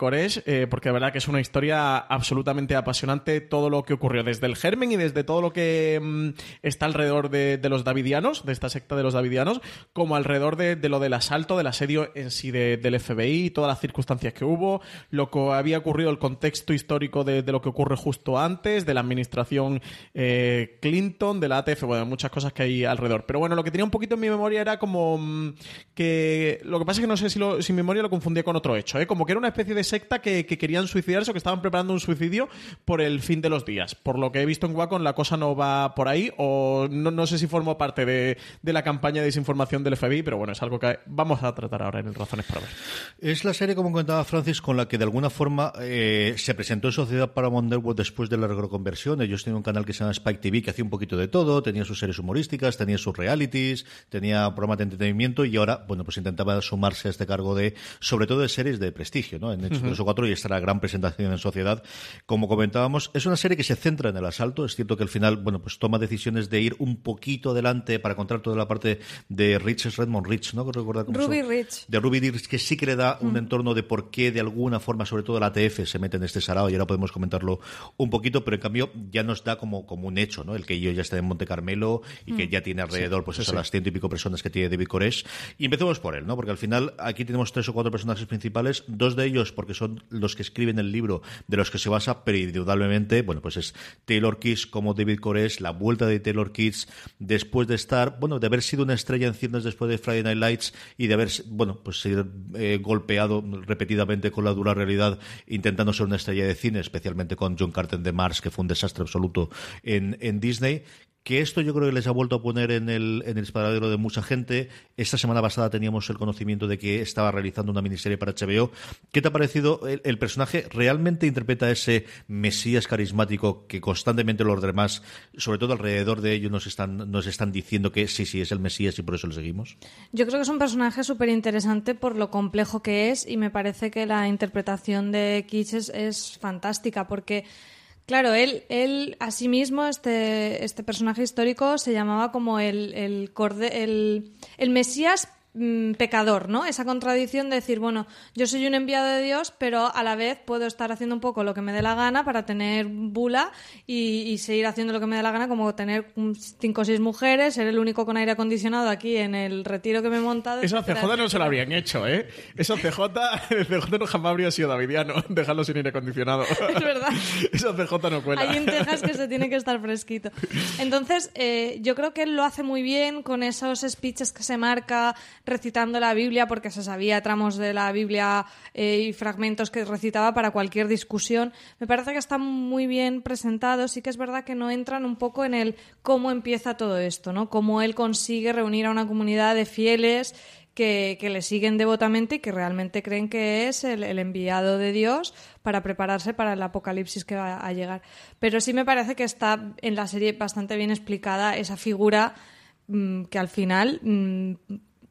eh, 0.47 0.67
porque 0.69 0.89
de 0.89 0.93
verdad 0.93 1.13
que 1.13 1.19
es 1.19 1.29
una 1.29 1.41
historia 1.41 1.99
absolutamente 1.99 2.77
apasionante 2.77 3.41
todo 3.41 3.71
lo 3.71 3.85
que 3.85 3.95
ocurrió, 3.95 4.25
desde 4.25 4.47
el 4.47 4.57
germen 4.57 4.93
y 4.93 4.97
desde 4.97 5.25
todo 5.25 5.41
lo 5.41 5.53
que 5.53 6.01
mm, 6.03 6.29
está 6.63 6.87
alrededor 6.87 7.31
de, 7.31 7.61
los 7.69 7.85
davidianos, 7.85 8.45
de 8.45 8.53
esta 8.53 8.69
secta 8.69 8.97
de 8.97 9.03
los 9.03 9.15
davidianos, 9.15 9.61
como 9.93 10.17
alrededor 10.17 10.57
de, 10.57 10.77
lo 10.89 11.01
del 11.01 11.15
asalto, 11.15 11.57
del 11.57 11.67
asedio 11.67 12.11
en 12.15 12.31
sí 12.31 12.51
del 12.51 12.99
FBI, 12.99 13.51
todas 13.51 13.69
las 13.69 13.81
circunstancias 13.81 14.33
que 14.33 14.45
hubo, 14.45 14.81
lo 15.11 15.31
que 15.31 15.39
había 15.53 15.79
ocurrido, 15.79 16.11
el 16.11 16.19
contexto 16.19 16.73
histórico 16.73 17.25
de, 17.25 17.43
lo 17.43 17.61
que 17.61 17.69
ocurre 17.69 17.97
justo 17.97 18.39
antes, 18.39 18.87
de 18.87 18.95
la 18.95 19.01
administración 19.01 19.81
eh, 20.15 20.79
Clinton, 20.81 21.41
de 21.41 21.49
la 21.49 21.59
ATF, 21.59 21.83
bueno, 21.83 22.07
muchas 22.07 22.31
cosas 22.31 22.53
que 22.53 22.63
hay 22.63 22.85
alrededor. 22.85 23.25
Pero 23.27 23.39
bueno, 23.39 23.55
lo 23.55 23.65
que 23.65 23.71
tenía 23.71 23.85
un 23.85 23.91
poquito 23.91 24.15
en 24.15 24.21
mi 24.21 24.31
memoria 24.31 24.61
era 24.61 24.79
como 24.79 25.19
mm, 25.19 25.55
que 25.95 26.61
lo 26.65 26.79
que 26.79 26.85
pasa 26.85 27.01
es 27.01 27.05
que 27.05 27.09
no 27.09 27.17
sé 27.17 27.31
si 27.31 27.39
lo, 27.39 27.61
sin 27.69 27.77
memoria 27.77 28.03
lo 28.03 28.09
confundía 28.09 28.43
con 28.43 28.57
otro 28.57 28.77
hecho, 28.77 28.99
¿eh? 28.99 29.07
como 29.07 29.27
que 29.27 29.33
era 29.33 29.39
una 29.39 29.49
especie 29.49 29.75
de 29.75 29.85
secta 29.85 30.23
que, 30.23 30.47
querían 30.47 30.89
suicidarse 30.89 31.31
o 31.31 31.35
que 31.35 31.39
estaban 31.39 31.61
preparando 31.61 31.93
un 31.93 32.01
suicidio 32.01 32.49
por 32.87 33.03
el 33.03 33.21
fin 33.21 33.43
de 33.43 33.51
los 33.51 33.67
días. 33.67 33.95
Por 33.95 34.19
lo 34.19 34.33
que 34.33 34.41
he 34.41 34.47
visto 34.47 34.67
en 34.67 34.75
Wacom, 34.75 35.03
la 35.03 35.13
cosa 35.13 35.37
no 35.37 35.55
va 35.55 35.95
por 35.95 36.09
ahí, 36.09 36.33
o 36.39 36.89
no, 36.91 37.27
sé 37.27 37.37
si 37.37 37.47
formó 37.47 37.77
parte 37.77 38.07
de, 38.07 38.39
la 38.63 38.83
campaña 38.83 39.21
de 39.21 39.27
desinformación 39.27 39.85
del 39.85 39.99
FBI, 39.99 40.23
pero 40.23 40.39
bueno, 40.39 40.55
es 40.55 40.63
algo 40.63 40.79
que 40.79 40.99
vamos 41.05 41.43
a 41.43 41.55
tratar 41.55 41.83
ahora 41.83 42.01
en 42.01 42.15
Razones 42.15 42.47
para 42.47 42.61
ver. 42.61 42.71
Es 43.21 43.45
la 43.45 43.53
serie, 43.53 43.75
como 43.75 43.93
comentaba 43.93 44.25
Francis, 44.25 44.63
con 44.63 44.79
la 44.79 44.89
que 44.89 44.97
de 44.97 45.05
alguna 45.05 45.29
forma 45.29 45.75
eh, 45.79 46.35
se 46.39 46.55
presentó 46.55 46.89
en 46.89 46.93
Sociedad 46.93 47.35
para 47.35 47.51
Network 47.51 47.99
después 47.99 48.31
de 48.31 48.39
la 48.39 48.47
reconversión. 48.47 49.21
Ellos 49.21 49.45
tienen 49.45 49.59
un 49.59 49.63
canal 49.63 49.85
que 49.85 49.93
se 49.93 50.01
llama 50.01 50.13
Spike 50.13 50.41
TV 50.41 50.63
que 50.63 50.71
hacía 50.71 50.85
un 50.85 50.91
poquito 50.91 51.19
de 51.19 51.29
todo, 51.29 51.63
tenía 51.63 51.85
sus 51.85 51.99
series 51.99 52.19
humorísticas, 52.19 52.79
tenía 52.79 52.97
sus 52.97 53.15
realities, 53.15 53.85
tenía 54.09 54.49
programas 54.55 54.79
de 54.79 54.85
entretenimiento 54.85 55.45
y 55.45 55.55
ahora, 55.59 55.85
bueno, 55.87 56.05
pues 56.05 56.17
intentaba 56.17 56.63
sumarse 56.63 57.09
a 57.09 57.11
este 57.11 57.27
cargo 57.27 57.55
de, 57.59 57.75
sobre 58.01 58.27
todo 58.27 58.41
de 58.41 58.49
series 58.49 58.79
de 58.79 58.93
prestigio, 58.93 59.39
¿no? 59.39 59.53
En 59.53 59.65
Hechos 59.65 59.99
uh 59.99 60.03
o 60.03 60.05
cuatro 60.05 60.27
y 60.27 60.33
esta 60.33 60.49
la 60.49 60.61
gran 60.61 60.81
presentación 60.81 61.33
en 61.33 61.39
sociedad. 61.39 61.83
Como 62.25 62.49
comentábamos, 62.49 63.11
es 63.15 63.27
una 63.27 63.37
serie 63.37 63.57
que 63.57 63.65
se 63.65 63.77
centra 63.77 64.11
en 64.11 64.17
el 64.17 64.25
asalto. 64.25 64.65
Es 64.65 64.77
cierto 64.77 64.97
que 64.97 65.03
al 65.03 65.09
final, 65.09 65.37
bueno, 65.37 65.61
pues 65.61 65.79
toma 65.79 65.99
decisiones 65.99 66.49
de 66.49 66.61
ir 66.61 66.77
un 66.79 67.03
poquito 67.03 67.51
adelante 67.51 67.99
para 67.99 68.15
contar 68.15 68.41
toda 68.41 68.57
la 68.57 68.69
parte 68.69 69.01
de 69.29 69.59
Rich, 69.59 69.97
Redmond 69.97 70.27
Rich, 70.27 70.55
¿no? 70.55 70.65
Ruby 70.71 71.43
Rich. 71.43 71.87
De 71.89 72.01
Ruby 72.01 72.21
Rich, 72.21 72.47
que 72.47 72.59
sí 72.59 72.77
que 72.77 72.87
le 72.87 72.97
da 72.97 73.19
un 73.21 73.37
entorno 73.37 73.75
de 73.75 73.83
por 73.83 74.11
qué 74.11 74.33
de 74.33 74.41
alguna 74.41 74.81
forma, 74.81 75.05
sobre 75.07 75.23
todo 75.23 75.41
la 75.41 75.47
ATF, 75.47 75.87
se 75.87 75.99
mete 75.99 76.17
en 76.17 76.25
este 76.25 76.41
sarao 76.41 76.71
y 76.71 76.75
ahora 76.75 76.87
podemos 76.87 77.13
comentarlo 77.13 77.61
un 77.97 78.11
poquito, 78.11 78.45
pero 78.45 78.57
en 78.57 78.61
cambio 78.61 78.91
ya 79.11 79.23
nos 79.23 79.45
da 79.45 79.57
como, 79.59 79.87
como 79.87 80.09
un 80.09 80.19
hecho, 80.19 80.45
¿no? 80.45 80.55
El 80.55 80.67
que 80.67 80.81
yo 80.81 80.91
ya 80.93 81.03
está 81.03 81.17
en 81.17 81.25
Monte 81.25 81.47
Carmelo 81.47 82.03
y 82.27 82.35
que 82.35 82.49
ya 82.49 82.63
tiene 82.63 82.83
alrededor, 82.83 83.25
pues 83.25 83.39
eso, 83.39 83.53
las 83.53 83.71
ciento 83.71 83.89
y 83.89 83.93
pico 83.93 84.09
personas 84.09 84.43
que 84.43 84.51
tiene 84.51 84.69
David 84.69 84.87
Koresh. 84.87 85.25
Y 85.59 85.65
empecemos 85.65 86.01
por 86.01 86.15
él, 86.17 86.27
¿no? 86.27 86.37
Porque 86.37 86.51
al 86.51 86.59
final 86.59 86.95
aquí 86.99 87.25
tenemos 87.25 87.38
tres 87.53 87.69
o 87.69 87.73
cuatro 87.73 87.91
personajes 87.91 88.27
principales, 88.27 88.85
dos 88.87 89.17
de 89.17 89.25
ellos 89.25 89.53
porque 89.53 89.75
son 89.75 90.03
los 90.11 90.37
que 90.37 90.43
escriben 90.43 90.79
el 90.79 90.93
libro 90.93 91.23
de 91.47 91.57
los 91.57 91.71
que 91.71 91.79
se 91.79 91.89
basa, 91.89 92.25
pero 92.25 92.39
indudablemente, 92.39 93.23
bueno, 93.23 93.41
pues 93.41 93.57
es 93.57 93.75
Taylor 94.05 94.39
Kitsch 94.39 94.71
como 94.71 94.95
David 94.95 95.21
Koresh, 95.21 95.61
la 95.61 95.71
vuelta 95.71 96.07
de 96.07 96.21
Taylor 96.21 96.53
Kitsch 96.53 96.89
después 97.19 97.69
de 97.69 97.75
estar, 97.75 98.19
bueno, 98.21 98.39
de 98.39 98.47
haber 98.47 98.63
sido 98.63 98.83
una 98.83 98.95
estrella 98.95 99.27
en 99.29 99.35
ciernes 99.35 99.65
después 99.65 99.91
de 99.91 99.99
Friday 99.99 100.23
Night 100.23 100.39
Lights 100.39 100.75
y 100.97 101.07
de 101.07 101.15
haber, 101.15 101.31
bueno, 101.47 101.79
pues 101.83 102.01
ser 102.01 102.27
eh, 102.55 102.79
golpeado 102.83 103.45
repetidamente 103.67 104.31
con 104.31 104.45
la 104.45 104.53
dura 104.53 104.75
realidad 104.75 105.19
intentando 105.47 105.93
ser 105.93 106.07
una 106.07 106.17
estrella 106.17 106.47
de 106.47 106.55
cine, 106.55 106.81
especialmente 106.81 107.37
con 107.37 107.57
John 107.59 107.73
Carter 107.73 108.01
de 108.01 108.13
Mars, 108.13 108.41
que 108.41 108.51
fue 108.51 108.63
un 108.63 108.69
desastre 108.69 109.03
absoluto 109.03 109.51
en, 109.83 110.17
en 110.21 110.41
Disney, 110.41 110.85
que 111.29 111.43
esto 111.43 111.61
yo 111.61 111.75
creo 111.75 111.89
que 111.89 111.93
les 111.93 112.07
ha 112.07 112.11
vuelto 112.11 112.37
a 112.37 112.43
poner 112.43 112.71
en 112.71 112.89
el, 112.89 113.23
en 113.27 113.37
el 113.37 113.45
de 113.45 113.97
mucha 113.99 114.23
gente. 114.23 114.71
Esta 114.97 115.19
semana 115.19 115.43
pasada 115.43 115.69
teníamos 115.69 116.09
el 116.09 116.17
conocimiento 116.17 116.67
de 116.67 116.79
que 116.79 117.03
estaba 117.03 117.31
realizando 117.31 117.71
una 117.71 117.83
miniserie 117.83 118.17
para 118.17 118.33
HBO. 118.33 118.73
¿Qué 119.13 119.21
te 119.21 119.29
ha 119.29 119.31
parecido? 119.31 119.83
¿El, 119.87 120.19
personaje 120.19 120.67
realmente 120.71 121.27
interpreta 121.27 121.71
ese 121.71 122.07
mesías 122.29 122.87
carismático 122.87 123.67
que 123.67 123.79
constantemente 123.79 124.43
los 124.43 124.63
demás, 124.63 125.03
sobre 125.37 125.59
todo 125.59 125.75
alrededor 125.75 126.23
de 126.23 126.33
ellos, 126.33 126.51
nos 126.51 126.67
están, 126.67 127.11
nos 127.11 127.27
están 127.27 127.53
diciendo 127.53 127.93
que 127.93 128.09
sí, 128.09 128.25
sí, 128.25 128.41
es 128.41 128.51
el 128.51 128.59
mesías 128.59 128.99
y 128.99 129.03
por 129.03 129.15
eso 129.15 129.27
le 129.27 129.35
seguimos? 129.35 129.77
Yo 130.13 130.27
creo 130.27 130.39
que 130.39 130.45
es 130.45 130.49
un 130.49 130.59
personaje 130.59 131.05
súper 131.05 131.29
interesante 131.29 131.95
por 131.95 132.17
lo 132.17 132.31
complejo 132.31 132.83
que 132.83 133.11
es 133.11 133.29
y 133.29 133.37
me 133.37 133.51
parece 133.51 133.91
que 133.91 134.07
la 134.07 134.29
interpretación 134.29 135.13
de 135.13 135.45
Kitsch 135.47 135.91
es 135.93 136.39
fantástica 136.41 137.07
porque 137.07 137.45
Claro, 138.09 138.33
él, 138.33 138.63
él 138.71 139.19
a 139.21 139.31
sí 139.31 139.49
mismo, 139.49 139.85
este, 139.85 140.65
este 140.65 140.83
personaje 140.83 141.23
histórico, 141.23 141.77
se 141.77 141.93
llamaba 141.93 142.33
como 142.33 142.59
el, 142.59 142.95
el, 142.95 143.31
el, 144.57 144.71
Mesías 144.71 145.29
mm, 145.55 145.93
pecador, 145.93 146.49
¿no? 146.49 146.65
Esa 146.65 146.85
contradicción 146.85 147.51
de 147.51 147.57
decir, 147.57 147.79
bueno, 147.81 148.07
yo 148.35 148.47
soy 148.47 148.67
un 148.67 148.75
enviado 148.75 149.07
de 149.07 149.23
Dios, 149.23 149.53
pero 149.59 149.95
a 149.95 150.03
la 150.03 150.17
vez 150.17 150.39
puedo 150.45 150.67
estar 150.67 150.93
haciendo 150.93 151.15
un 151.15 151.21
poco 151.21 151.45
lo 151.45 151.55
que 151.55 151.63
me 151.63 151.73
dé 151.73 151.83
la 151.83 151.95
gana 151.95 152.25
para 152.25 152.47
tener 152.47 152.87
bula 152.87 153.53
y, 153.87 154.39
seguir 154.39 154.67
haciendo 154.67 154.93
lo 154.93 155.01
que 155.01 155.07
me 155.07 155.17
dé 155.17 155.23
la 155.23 155.33
gana, 155.33 155.49
como 155.49 155.75
tener 155.75 156.13
cinco 156.61 156.83
o 156.83 156.85
seis 156.85 157.01
mujeres, 157.01 157.55
ser 157.55 157.67
el 157.67 157.79
único 157.79 158.07
con 158.07 158.17
aire 158.17 158.33
acondicionado 158.33 158.89
aquí 158.89 159.17
en 159.17 159.35
el 159.35 159.65
retiro 159.65 160.03
que 160.03 160.11
me 160.11 160.19
he 160.19 160.21
montado. 160.21 160.63
Eso 160.63 160.79
a 160.79 160.85
CJ 160.85 161.17
no 161.17 161.29
se 161.29 161.39
lo 161.39 161.45
habrían 161.45 161.73
hecho, 161.73 162.07
¿eh? 162.07 162.29
Eso 162.57 162.77
CJ, 162.77 163.01
el 163.51 163.67
CJ 163.67 163.99
no 163.99 164.07
jamás 164.07 164.31
habría 164.31 164.51
sido 164.51 164.69
davidiano, 164.69 165.15
dejarlo 165.29 165.65
sin 165.65 165.77
aire 165.77 165.91
acondicionado. 165.91 166.45
Es 166.69 166.85
verdad. 166.85 167.09
Eso 167.53 167.75
CJ 167.75 168.11
no 168.11 168.23
cuela. 168.23 168.43
Hay 168.43 168.57
en 168.57 168.67
Texas 168.67 169.03
que 169.03 169.15
se 169.15 169.27
tiene 169.29 169.49
que 169.49 169.57
estar 169.57 169.81
fresquito. 169.81 170.31
Entonces, 170.79 171.31
eh, 171.35 171.79
yo 171.81 171.95
creo 171.95 172.13
que 172.13 172.23
él 172.23 172.37
lo 172.37 172.45
hace 172.45 172.63
muy 172.63 172.83
bien 172.83 173.23
con 173.23 173.43
esos 173.43 173.81
speeches 173.81 174.33
que 174.33 174.43
se 174.43 174.57
marca 174.57 175.15
recitando 175.49 175.99
la 176.01 176.15
Biblia, 176.15 176.47
porque 176.47 176.71
se 176.71 176.83
sabía 176.83 177.23
tramos 177.23 177.57
de 177.57 177.73
la 177.73 177.91
Biblia 177.93 178.47
eh, 178.75 179.07
y 179.09 179.13
fragmentos 179.13 179.71
que 179.71 179.85
recitaba 179.85 180.35
para 180.35 180.51
cualquier 180.51 180.89
discusión. 180.89 181.53
Me 181.81 181.87
parece 181.87 182.13
que 182.13 182.19
están 182.19 182.41
muy 182.41 182.87
bien 182.87 183.23
presentados. 183.23 183.93
Sí 183.93 184.03
que 184.03 184.11
es 184.11 184.17
verdad 184.17 184.45
que 184.45 184.55
no 184.55 184.71
entran 184.71 185.05
un 185.05 185.17
poco 185.17 185.45
en 185.45 185.55
el 185.55 185.77
cómo 186.03 186.31
empieza 186.31 186.77
todo 186.77 186.99
esto, 186.99 187.33
¿no? 187.33 187.51
Cómo 187.51 187.83
él 187.83 187.95
consigue 187.95 188.53
reunir 188.53 188.87
a 188.87 188.91
una 188.91 189.07
comunidad 189.07 189.55
de 189.55 189.65
fieles 189.65 190.35
que, 190.79 191.29
le 191.29 191.43
siguen 191.43 191.77
devotamente 191.77 192.37
y 192.37 192.39
que 192.39 192.53
realmente 192.53 193.03
creen 193.03 193.29
que 193.29 193.67
es 193.67 193.83
el, 193.83 194.05
enviado 194.05 194.79
de 194.79 194.93
Dios 194.93 195.35
para 195.63 195.83
prepararse 195.83 196.35
para 196.35 196.53
el 196.53 196.63
apocalipsis 196.63 197.25
que 197.25 197.35
va 197.35 197.57
a 197.57 197.73
llegar. 197.73 198.03
Pero 198.39 198.61
sí 198.61 198.73
me 198.73 198.85
parece 198.85 199.17
que 199.17 199.25
está 199.25 199.75
en 199.79 199.97
la 199.97 200.07
serie 200.07 200.33
bastante 200.33 200.77
bien 200.77 200.91
explicada 200.91 201.57
esa 201.57 201.77
figura 201.77 202.35
mm, 202.87 203.25
que 203.25 203.39
al 203.41 203.49
final 203.49 203.99
mm, 204.03 204.53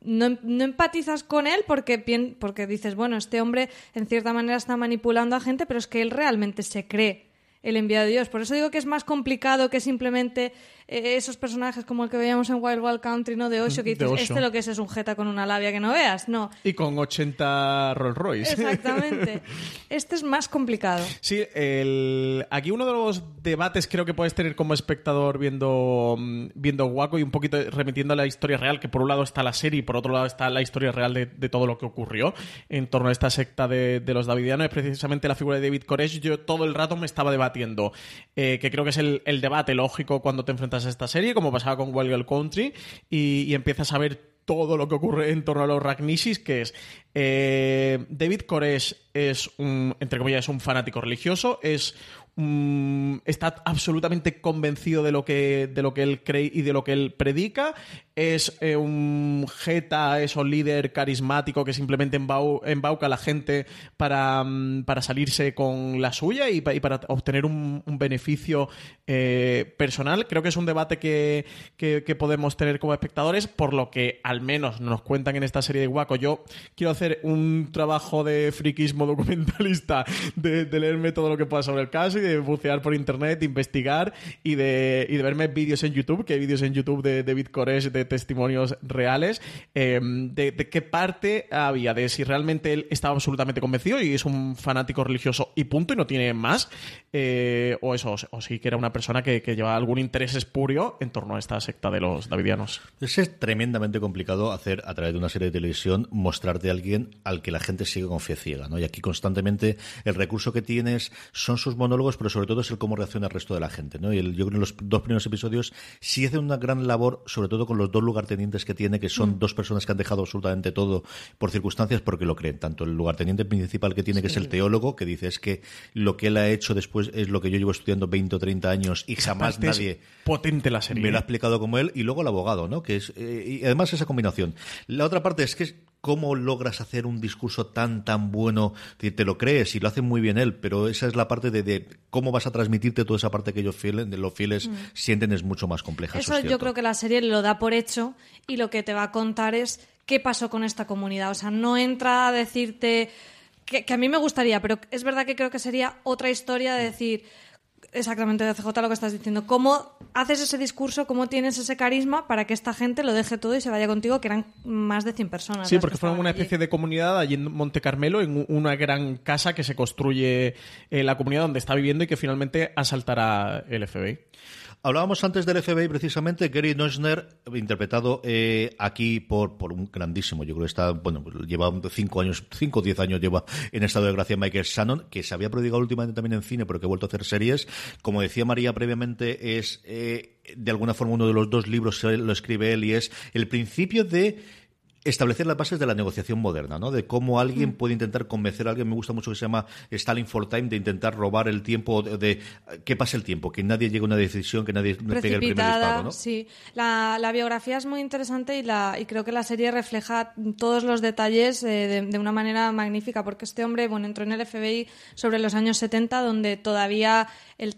no, 0.07 0.37
no, 0.41 0.63
empatizas 0.63 1.23
con 1.23 1.47
él 1.47 1.61
porque, 1.67 2.35
porque 2.39 2.65
dices, 2.65 2.95
bueno, 2.95 3.17
este 3.17 3.41
hombre 3.41 3.69
en 3.93 4.07
cierta 4.07 4.33
manera 4.33 4.57
está 4.57 4.77
manipulando 4.77 5.35
a 5.35 5.39
gente, 5.39 5.65
pero 5.65 5.77
es 5.77 5.87
que 5.87 6.01
él 6.01 6.11
realmente 6.11 6.63
se 6.63 6.87
cree 6.87 7.27
el 7.61 7.75
enviado 7.75 8.05
de 8.05 8.13
Dios. 8.13 8.29
Por 8.29 8.41
eso 8.41 8.55
digo 8.55 8.71
que 8.71 8.77
es 8.77 8.85
más 8.85 9.03
complicado 9.03 9.69
que 9.69 9.81
simplemente 9.81 10.53
eh, 10.88 11.17
esos 11.17 11.36
personajes 11.36 11.84
como 11.84 12.06
el 12.06 12.10
que 12.10 12.15
veíamos 12.15 12.50
en 12.50 12.58
Wild 12.62 12.79
Wild 12.79 13.01
Country, 13.01 13.36
¿no? 13.36 13.50
De 13.50 13.60
Osho, 13.62 13.84
que 13.84 13.96
dices, 13.96 14.10
este 14.22 14.39
lo 14.39 14.51
que 14.51 14.60
es 14.60 14.70
es 14.70 14.79
un 14.79 14.88
jeta 14.88 15.15
con 15.15 15.27
una 15.27 15.46
labia 15.46 15.72
que 15.74 15.82
no 15.82 15.91
veas, 15.91 16.29
no. 16.29 16.50
Y 16.63 16.74
con 16.74 16.98
80 16.98 17.94
Rolls 17.94 18.17
Royce. 18.17 18.53
Exactamente. 18.53 19.41
este 19.89 20.15
es 20.15 20.24
más 20.24 20.48
complicado. 20.48 21.03
Sí, 21.20 21.44
el... 21.53 22.46
aquí 22.50 22.72
uno 22.72 22.86
de 22.86 22.94
los 22.94 23.22
debates 23.44 23.88
creo 23.88 24.06
que 24.06 24.13
puedes 24.13 24.34
tener 24.34 24.56
como 24.56 24.74
espectador 24.74 25.39
viendo, 25.39 26.15
mm, 26.17 26.48
viendo 26.56 26.86
Waco 26.86 27.20
y 27.20 27.24
un 27.24 27.32
poquito 27.32 27.58
remitiendo 27.70 28.13
a 28.13 28.17
la 28.17 28.25
historia 28.25 28.56
real, 28.56 28.79
que 28.79 28.88
por 28.88 29.01
un 29.01 29.10
lado 29.10 29.24
está 29.24 29.44
la 29.44 29.53
serie 29.53 29.79
y 29.79 29.84
por 29.84 29.98
otro 29.98 30.13
lado 30.13 30.25
está 30.25 30.50
la 30.50 30.62
historia 30.62 30.94
real 30.94 31.13
de, 31.13 31.50
todo 31.50 31.67
lo 31.67 31.77
que 31.77 31.86
ocurrió 31.86 32.34
en 32.70 32.88
torno 32.88 33.10
a 33.10 33.12
esta 33.12 33.29
secta 33.29 33.67
de, 33.67 34.01
los 34.08 34.25
davidianos, 34.25 34.65
es 34.65 34.72
precisamente 34.72 35.27
la 35.27 35.36
figura 35.36 35.60
de 35.60 35.67
David 35.67 35.84
Koresh. 35.84 36.22
Yo 36.22 36.39
todo 36.39 36.63
el 36.63 36.74
rato 36.74 36.96
me 36.96 37.06
estaba 37.06 37.32
debatiendo, 37.32 37.91
eh, 38.36 38.58
que 38.62 38.72
creo 38.72 38.84
que 38.84 38.91
es 38.91 38.98
el, 38.98 39.22
el 39.25 39.41
debate 39.41 39.75
lógico 39.75 40.22
cuando 40.22 40.46
te 40.46 40.51
enfrentas 40.51 40.76
esta 40.86 41.07
serie, 41.07 41.34
como 41.34 41.51
pasaba 41.51 41.77
con 41.77 41.96
Wild 41.96 42.10
Girl 42.10 42.25
Country, 42.25 42.74
y, 43.10 43.53
empiezas 43.53 43.93
a 43.93 43.98
ver 43.98 44.38
todo 44.46 44.77
lo 44.77 44.88
que 44.88 44.96
ocurre 44.96 45.31
en 45.31 45.43
torno 45.43 45.63
a 45.63 45.67
los 45.67 45.84
Ragnisis, 45.84 46.39
que 46.39 46.62
es 46.62 46.74
eh, 47.19 48.05
David 48.09 48.41
Koresh 48.41 48.95
es 49.12 49.50
un, 49.57 49.95
entre 50.00 50.19
comillas, 50.19 50.47
un 50.50 50.59
fanático 50.59 51.01
religioso, 51.01 51.59
es 51.63 51.95
está 53.25 53.63
absolutamente 53.65 54.39
convencido 54.41 55.01
de 55.01 55.12
lo 55.12 55.25
que 55.25 55.67
de 55.74 55.81
lo 55.81 55.95
que 55.95 56.03
él 56.03 56.24
cree 56.24 56.51
y 56.53 56.62
de 56.62 56.71
lo 56.71 56.83
que 56.83 56.93
él 56.93 57.15
predica 57.17 57.74
es 58.17 58.57
eh, 58.62 58.75
un 58.75 59.45
jeta, 59.47 60.19
es 60.21 60.36
un 60.36 60.50
líder 60.50 60.91
carismático 60.91 61.63
que 61.63 61.71
simplemente 61.71 62.17
embauca 62.17 63.05
a 63.05 63.09
la 63.09 63.17
gente 63.17 63.67
para, 63.95 64.43
mm, 64.43 64.86
salirse 65.01 65.53
con 65.53 66.01
la 66.01 66.12
suya 66.12 66.50
y, 66.50 66.62
para 66.62 67.00
obtener 67.09 67.45
un, 67.45 67.83
beneficio 67.86 68.69
eh, 69.05 69.71
personal. 69.77 70.27
Creo 70.27 70.41
que 70.41 70.50
es 70.50 70.57
un 70.57 70.65
debate 70.65 70.97
que, 70.97 71.45
podemos 72.17 72.57
tener 72.57 72.79
como 72.79 72.93
espectadores, 72.93 73.47
por 73.47 73.74
lo 73.74 73.91
que 73.91 74.19
al 74.24 74.41
menos 74.41 74.81
nos 74.81 75.03
cuentan 75.03 75.36
en 75.36 75.43
esta 75.43 75.62
serie 75.62 75.81
de 75.81 75.88
Waco. 75.88 76.15
Yo 76.15 76.43
quiero 76.75 76.89
hacer 76.91 77.06
un 77.23 77.69
trabajo 77.71 78.23
de 78.23 78.51
friquismo 78.51 79.05
documentalista, 79.05 80.05
de, 80.35 80.65
leerme 80.77 81.11
todo 81.11 81.29
lo 81.29 81.37
que 81.37 81.45
pueda 81.45 81.63
sobre 81.63 81.81
el 81.81 81.89
caso 81.89 82.19
y 82.19 82.21
de 82.21 82.37
bucear 82.39 82.81
por 82.81 82.93
internet, 82.93 83.41
investigar 83.43 84.13
y 84.43 84.55
de, 84.55 85.07
y 85.09 85.17
de 85.17 85.23
verme 85.23 85.47
vídeos 85.47 85.83
en 85.83 85.93
YouTube, 85.93 86.25
que 86.25 86.33
hay 86.33 86.39
vídeos 86.39 86.61
en 86.61 86.73
YouTube 86.73 87.01
de 87.01 87.23
David 87.23 87.47
Koresh, 87.47 87.91
de 87.91 88.05
testimonios 88.05 88.77
reales 88.81 89.41
eh, 89.75 89.99
de, 90.01 90.69
qué 90.69 90.81
parte 90.81 91.47
había, 91.51 91.93
de 91.93 92.09
si 92.09 92.23
realmente 92.23 92.73
él 92.73 92.87
estaba 92.89 93.15
absolutamente 93.15 93.61
convencido 93.61 94.01
y 94.01 94.13
es 94.13 94.25
un 94.25 94.55
fanático 94.55 95.03
religioso 95.03 95.53
y 95.55 95.65
punto, 95.65 95.93
y 95.93 95.97
no 95.97 96.07
tiene 96.07 96.33
más, 96.33 96.69
eh, 97.13 97.77
o 97.81 97.95
eso, 97.95 98.15
o, 98.31 98.41
sí 98.41 98.59
que 98.59 98.67
era 98.67 98.77
una 98.77 98.93
persona 98.93 99.23
que, 99.23 99.41
lleva 99.47 99.75
algún 99.75 99.97
interés 99.97 100.35
espurio 100.35 100.97
en 100.99 101.09
torno 101.09 101.35
a 101.35 101.39
esta 101.39 101.59
secta 101.61 101.89
de 101.89 102.01
los 102.01 102.29
davidianos. 102.29 102.81
Es 102.99 103.39
tremendamente 103.39 103.99
complicado 103.99 104.51
hacer 104.51 104.83
a 104.85 104.93
través 104.93 105.13
de 105.13 105.19
una 105.19 105.29
serie 105.29 105.47
de 105.47 105.51
televisión 105.51 106.07
mostrarte 106.11 106.67
a 106.69 106.71
alguien 106.71 106.87
al 107.24 107.41
que 107.41 107.51
la 107.51 107.60
gente 107.60 107.86
sigue 107.86 108.08
con 108.08 108.20
fe 108.20 108.36
ciega, 108.36 108.67
¿no? 108.67 108.79
Y 108.79 108.84
aquí 108.84 109.01
constantemente 109.01 109.77
el 110.06 110.15
recurso 110.15 110.53
que 110.53 110.62
tienes 110.62 111.12
son 111.32 111.58
sus 111.58 111.75
monólogos, 111.75 112.17
pero 112.17 112.29
sobre 112.29 112.48
todo 112.48 112.62
es 112.62 112.72
el 112.72 112.77
cómo 112.77 112.96
reacciona 112.96 113.27
el 113.27 113.34
resto 113.34 113.53
de 113.53 113.60
la 113.60 113.70
gente, 113.70 114.00
¿no? 114.00 114.13
Y 114.13 114.20
el, 114.20 114.36
yo 114.36 114.46
creo 114.46 114.50
que 114.50 114.56
en 114.56 114.62
los 114.62 114.75
dos 114.82 115.01
primeros 115.01 115.25
episodios 115.25 115.74
sí 116.00 116.25
hace 116.25 116.38
una 116.38 116.58
gran 116.58 116.88
labor, 116.88 117.24
sobre 117.25 117.50
todo 117.50 117.65
con 117.65 117.77
los 117.77 117.91
dos 117.91 118.03
lugartenientes 118.03 118.65
que 118.65 118.74
tiene, 118.74 119.00
que 119.00 119.10
son 119.10 119.32
mm. 119.32 119.39
dos 119.39 119.53
personas 119.53 119.86
que 119.86 119.91
han 119.91 119.98
dejado 119.98 120.22
absolutamente 120.22 120.72
todo 120.72 121.03
por 121.38 121.51
circunstancias 121.51 122.01
porque 122.01 122.25
lo 122.25 122.36
creen. 122.36 122.60
Tanto 122.60 122.84
el 122.84 122.96
lugarteniente 122.96 123.46
principal 123.46 123.94
que 123.94 124.03
tiene, 124.03 124.22
que 124.22 124.27
es 124.27 124.38
el 124.38 124.48
teólogo, 124.48 124.96
que 124.96 125.06
dice 125.06 125.27
es 125.27 125.39
que 125.39 125.62
lo 125.94 126.17
que 126.17 126.27
él 126.27 126.38
ha 126.38 126.50
hecho 126.50 126.74
después 126.74 127.12
es 127.13 127.29
lo 127.29 127.41
que 127.41 127.50
yo 127.50 127.58
llevo 127.58 127.72
estudiando 127.72 128.08
20 128.08 128.36
o 128.36 128.39
30 128.39 128.70
años 128.70 129.03
y 129.08 129.15
jamás 129.15 129.60
nadie 129.60 130.00
potente 130.24 130.70
la 130.70 130.82
serie. 130.82 131.03
me 131.03 131.12
lo 131.12 131.17
ha 131.17 131.20
¿eh? 131.20 131.22
explicado 131.22 131.60
como 131.60 131.77
él. 131.77 131.91
Y 131.96 132.03
luego 132.03 132.22
el 132.22 132.27
abogado, 132.27 132.67
¿no? 132.67 132.84
Que 132.84 132.98
es, 132.98 133.13
eh, 133.15 133.60
y 133.62 133.65
además 133.65 133.94
esa 133.94 134.06
combinación. 134.06 134.56
La 134.88 135.06
otra 135.06 135.24
parte 135.24 135.44
es 135.44 135.56
que 135.56 135.88
cómo 136.07 136.35
logras 136.35 136.79
hacer 136.79 137.05
un 137.05 137.19
discurso 137.19 137.65
tan, 137.65 138.05
tan 138.05 138.31
bueno. 138.31 138.73
Te 138.97 139.25
lo 139.25 139.37
crees 139.37 139.75
y 139.75 139.81
lo 139.81 139.89
hace 139.89 139.99
muy 139.99 140.21
bien 140.21 140.37
él, 140.37 140.55
pero 140.55 140.87
esa 140.87 141.05
es 141.05 141.17
la 141.17 141.27
parte 141.27 141.51
de, 141.51 141.85
cómo 142.09 142.31
vas 142.31 142.47
a 142.47 142.51
transmitirte 142.51 143.03
toda 143.03 143.17
esa 143.17 143.29
parte 143.29 143.51
que 143.51 143.59
ellos 143.59 143.75
fieles, 143.75 144.09
de 144.09 144.17
los 144.17 144.33
fieles 144.33 144.69
mm. 144.69 144.75
sienten 144.93 145.33
es 145.33 145.43
mucho 145.43 145.67
más 145.67 145.83
compleja. 145.83 146.17
Eso, 146.17 146.39
yo 146.39 146.59
creo 146.59 146.73
que 146.73 146.81
la 146.81 146.93
serie 146.93 147.21
lo 147.21 147.41
da 147.41 147.59
por 147.59 147.73
hecho 147.73 148.13
y 148.47 148.55
lo 148.55 148.69
que 148.69 148.83
te 148.83 148.93
va 148.93 149.03
a 149.03 149.11
contar 149.11 149.53
es 149.53 149.81
qué 150.05 150.21
pasó 150.21 150.49
con 150.49 150.63
esta 150.63 150.87
comunidad. 150.87 151.29
O 151.29 151.35
sea, 151.35 151.51
no 151.51 151.75
entra 151.75 152.29
a 152.29 152.31
decirte 152.31 153.09
que, 153.65 153.83
que 153.83 153.93
a 153.93 153.97
mí 153.97 154.07
me 154.07 154.17
gustaría, 154.17 154.61
pero 154.61 154.79
es 154.91 155.03
verdad 155.03 155.25
que 155.25 155.35
creo 155.35 155.49
que 155.49 155.59
sería 155.59 155.97
otra 156.03 156.29
historia 156.29 156.75
de 156.75 156.85
decir 156.85 157.25
exactamente 157.91 158.44
de 158.44 158.53
CJ 158.53 158.82
lo 158.82 158.88
que 158.88 158.94
estás 158.94 159.13
diciendo. 159.13 159.46
¿Cómo 159.48 159.98
haces 160.13 160.41
ese 160.41 160.58
discurso, 160.58 161.08
cómo 161.08 161.27
tienes 161.27 161.58
ese 161.58 161.77
carisma 161.77 162.27
para 162.27 162.46
que 162.46 162.53
esta 162.53 162.74
gente 162.74 163.03
lo 163.03 163.13
deje 163.13 163.38
todo 163.38 163.56
y 163.56 163.62
se 163.62 163.70
vaya 163.70 163.88
contigo, 163.88 164.22
que 164.22 164.27
eran 164.27 164.46
más 164.65 165.06
de 165.06 165.13
100 165.13 165.29
personas? 165.29 165.70
Sí, 165.70 165.79
porque 165.79 165.98
fueron 165.98 166.20
una 166.20 166.32
especie 166.32 166.58
de 166.58 166.70
comunidad 166.70 167.17
allí 167.20 167.36
en 167.36 167.51
Monte 167.51 167.82
Carmelo, 167.82 168.22
en 168.22 168.46
una 168.50 168.75
gran 168.75 169.17
casa 169.17 169.53
que 169.53 169.63
se 169.63 169.75
construye 169.75 170.56
en 170.91 171.06
la 171.06 171.17
comunidad 171.17 171.44
donde 171.44 171.60
está 171.60 171.75
viviendo 171.75 172.03
y 172.03 172.08
que 172.08 172.17
finalmente 172.17 172.72
asaltará 172.75 173.65
el 173.70 173.88
FBI. 173.88 174.20
Hablábamos 174.84 175.24
antes 175.24 175.46
del 175.46 175.62
FBI, 175.62 175.88
precisamente, 175.88 176.50
Gary 176.50 176.75
Noschner, 176.75 177.27
interpretado 177.53 178.22
eh, 178.24 178.75
aquí 178.77 179.19
por, 179.19 179.57
por 179.57 179.74
un 179.74 179.89
grandísimo, 179.91 180.43
yo 180.43 180.53
creo 180.53 180.65
que 180.65 180.69
está, 180.69 180.91
bueno, 180.91 181.25
lleva 181.46 181.72
cinco 181.89 182.22
años, 182.22 182.46
cinco 182.51 182.79
o 182.79 182.81
diez 182.84 183.00
años 183.00 183.19
lleva 183.19 183.43
en 183.72 183.84
estado 183.84 184.05
de 184.05 184.13
gracia 184.13 184.38
Michael 184.38 184.63
Shannon, 184.63 185.05
que 185.10 185.24
se 185.24 185.34
había 185.34 185.50
prodigado 185.50 185.79
últimamente 185.79 186.15
también 186.15 186.34
en 186.34 186.43
cine, 186.43 186.65
pero 186.65 186.79
que 186.79 186.86
ha 186.86 186.88
vuelto 186.88 187.07
a 187.07 187.10
hacer 187.10 187.25
series. 187.25 187.67
Como 188.01 188.22
decía 188.22 188.46
María 188.46 188.72
previamente, 188.74 189.57
es 189.57 189.81
eh, 189.84 190.38
de 190.55 190.72
alguna 190.72 190.93
forma 190.93 191.15
uno 191.15 191.27
de 191.27 191.34
los 191.34 191.50
dos 191.50 191.67
libros 191.67 192.03
lo 192.03 192.31
escribe 192.31 192.72
él 192.72 192.86
y 192.86 192.93
es 192.93 193.12
el 193.34 193.48
principio 193.48 194.03
de 194.03 194.43
establecer 195.09 195.47
las 195.47 195.57
bases 195.57 195.79
de 195.79 195.85
la 195.85 195.95
negociación 195.95 196.39
moderna, 196.39 196.79
¿no? 196.79 196.91
De 196.91 197.05
cómo 197.05 197.39
alguien 197.39 197.69
mm. 197.69 197.73
puede 197.73 197.93
intentar 197.93 198.27
convencer 198.27 198.67
a 198.67 198.71
alguien. 198.71 198.89
Me 198.89 198.95
gusta 198.95 199.13
mucho 199.13 199.31
que 199.31 199.35
se 199.35 199.41
llama 199.41 199.65
Stalin 199.91 200.27
for 200.27 200.47
Time, 200.49 200.69
de 200.69 200.75
intentar 200.75 201.15
robar 201.15 201.47
el 201.47 201.63
tiempo, 201.63 202.01
de, 202.01 202.41
que 202.83 202.95
pase 202.95 203.17
el 203.17 203.23
tiempo, 203.23 203.51
que 203.51 203.63
nadie 203.63 203.89
llegue 203.89 204.01
a 204.01 204.05
una 204.05 204.15
decisión, 204.15 204.65
que 204.65 204.73
nadie 204.73 204.95
pegue 204.95 205.35
el 205.35 205.39
primer 205.39 205.55
disparo, 205.55 206.03
¿no? 206.03 206.11
Sí, 206.11 206.47
la, 206.73 207.31
biografía 207.31 207.77
es 207.77 207.85
muy 207.85 207.99
interesante 207.99 208.57
y, 208.57 208.63
la, 208.63 208.97
y 208.99 209.05
creo 209.05 209.23
que 209.23 209.31
la 209.31 209.43
serie 209.43 209.69
refleja 209.71 210.33
todos 210.57 210.83
los 210.83 211.01
detalles 211.01 211.63
eh, 211.63 212.05
de, 212.09 212.19
una 212.19 212.31
manera 212.31 212.71
magnífica, 212.71 213.23
porque 213.23 213.45
este 213.45 213.63
hombre, 213.63 213.87
bueno, 213.87 214.07
entró 214.07 214.23
en 214.23 214.31
el 214.31 214.45
FBI 214.45 214.87
sobre 215.15 215.39
los 215.39 215.53
años 215.53 215.77
70, 215.77 216.21
donde 216.21 216.57
todavía, 216.57 217.27
el, 217.57 217.75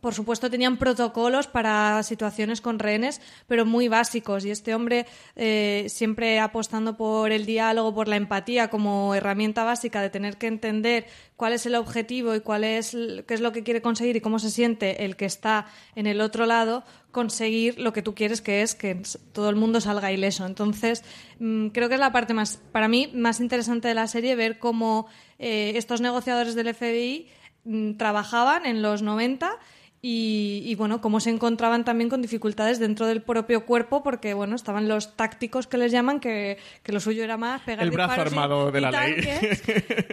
por 0.00 0.14
supuesto, 0.14 0.50
tenían 0.50 0.76
protocolos 0.76 1.46
para 1.46 2.02
situaciones 2.02 2.60
con 2.60 2.78
rehenes, 2.78 3.20
pero 3.46 3.66
muy 3.66 3.88
básicos, 3.88 4.44
y 4.44 4.50
este 4.50 4.74
hombre 4.74 5.06
eh, 5.36 5.86
siempre 5.88 6.38
ha 6.38 6.44
apostado 6.44 6.69
por 6.96 7.32
el 7.32 7.46
diálogo, 7.46 7.94
por 7.94 8.06
la 8.06 8.16
empatía 8.16 8.70
como 8.70 9.14
herramienta 9.14 9.64
básica 9.64 10.00
de 10.00 10.10
tener 10.10 10.36
que 10.36 10.46
entender 10.46 11.06
cuál 11.36 11.52
es 11.52 11.66
el 11.66 11.74
objetivo 11.74 12.34
y 12.34 12.40
cuál 12.40 12.64
es 12.64 12.96
qué 13.26 13.34
es 13.34 13.40
lo 13.40 13.50
que 13.52 13.62
quiere 13.62 13.82
conseguir 13.82 14.16
y 14.16 14.20
cómo 14.20 14.38
se 14.38 14.50
siente 14.50 15.04
el 15.04 15.16
que 15.16 15.24
está 15.24 15.66
en 15.96 16.06
el 16.06 16.20
otro 16.20 16.46
lado, 16.46 16.84
conseguir 17.10 17.78
lo 17.80 17.92
que 17.92 18.02
tú 18.02 18.14
quieres, 18.14 18.40
que 18.40 18.62
es 18.62 18.74
que 18.74 19.02
todo 19.32 19.50
el 19.50 19.56
mundo 19.56 19.80
salga 19.80 20.12
ileso. 20.12 20.46
Entonces, 20.46 21.02
mm, 21.40 21.68
creo 21.68 21.88
que 21.88 21.94
es 21.94 22.00
la 22.00 22.12
parte 22.12 22.34
más, 22.34 22.60
para 22.70 22.88
mí, 22.88 23.10
más 23.14 23.40
interesante 23.40 23.88
de 23.88 23.94
la 23.94 24.06
serie, 24.06 24.36
ver 24.36 24.58
cómo 24.58 25.06
eh, 25.38 25.72
estos 25.74 26.00
negociadores 26.00 26.54
del 26.54 26.72
FBI 26.72 27.28
mm, 27.64 27.94
trabajaban 27.94 28.64
en 28.64 28.80
los 28.80 29.02
90 29.02 29.58
y, 30.02 30.74
bueno, 30.76 31.02
cómo 31.02 31.20
se 31.20 31.28
encontraban 31.28 31.84
también 31.84 32.08
con 32.08 32.22
dificultades 32.22 32.78
dentro 32.78 33.06
del 33.06 33.20
propio 33.20 33.66
cuerpo, 33.66 34.02
porque 34.02 34.32
bueno, 34.32 34.56
estaban 34.56 34.88
los 34.88 35.14
tácticos 35.14 35.66
que 35.66 35.76
les 35.76 35.92
llaman, 35.92 36.20
que, 36.20 36.56
lo 36.86 37.00
suyo 37.00 37.22
era 37.22 37.36
más 37.36 37.60
pegar 37.62 37.84
El 37.84 37.90
brazo 37.90 38.22
armado 38.22 38.70
de 38.72 38.80
la 38.80 38.90
ley. 38.90 39.22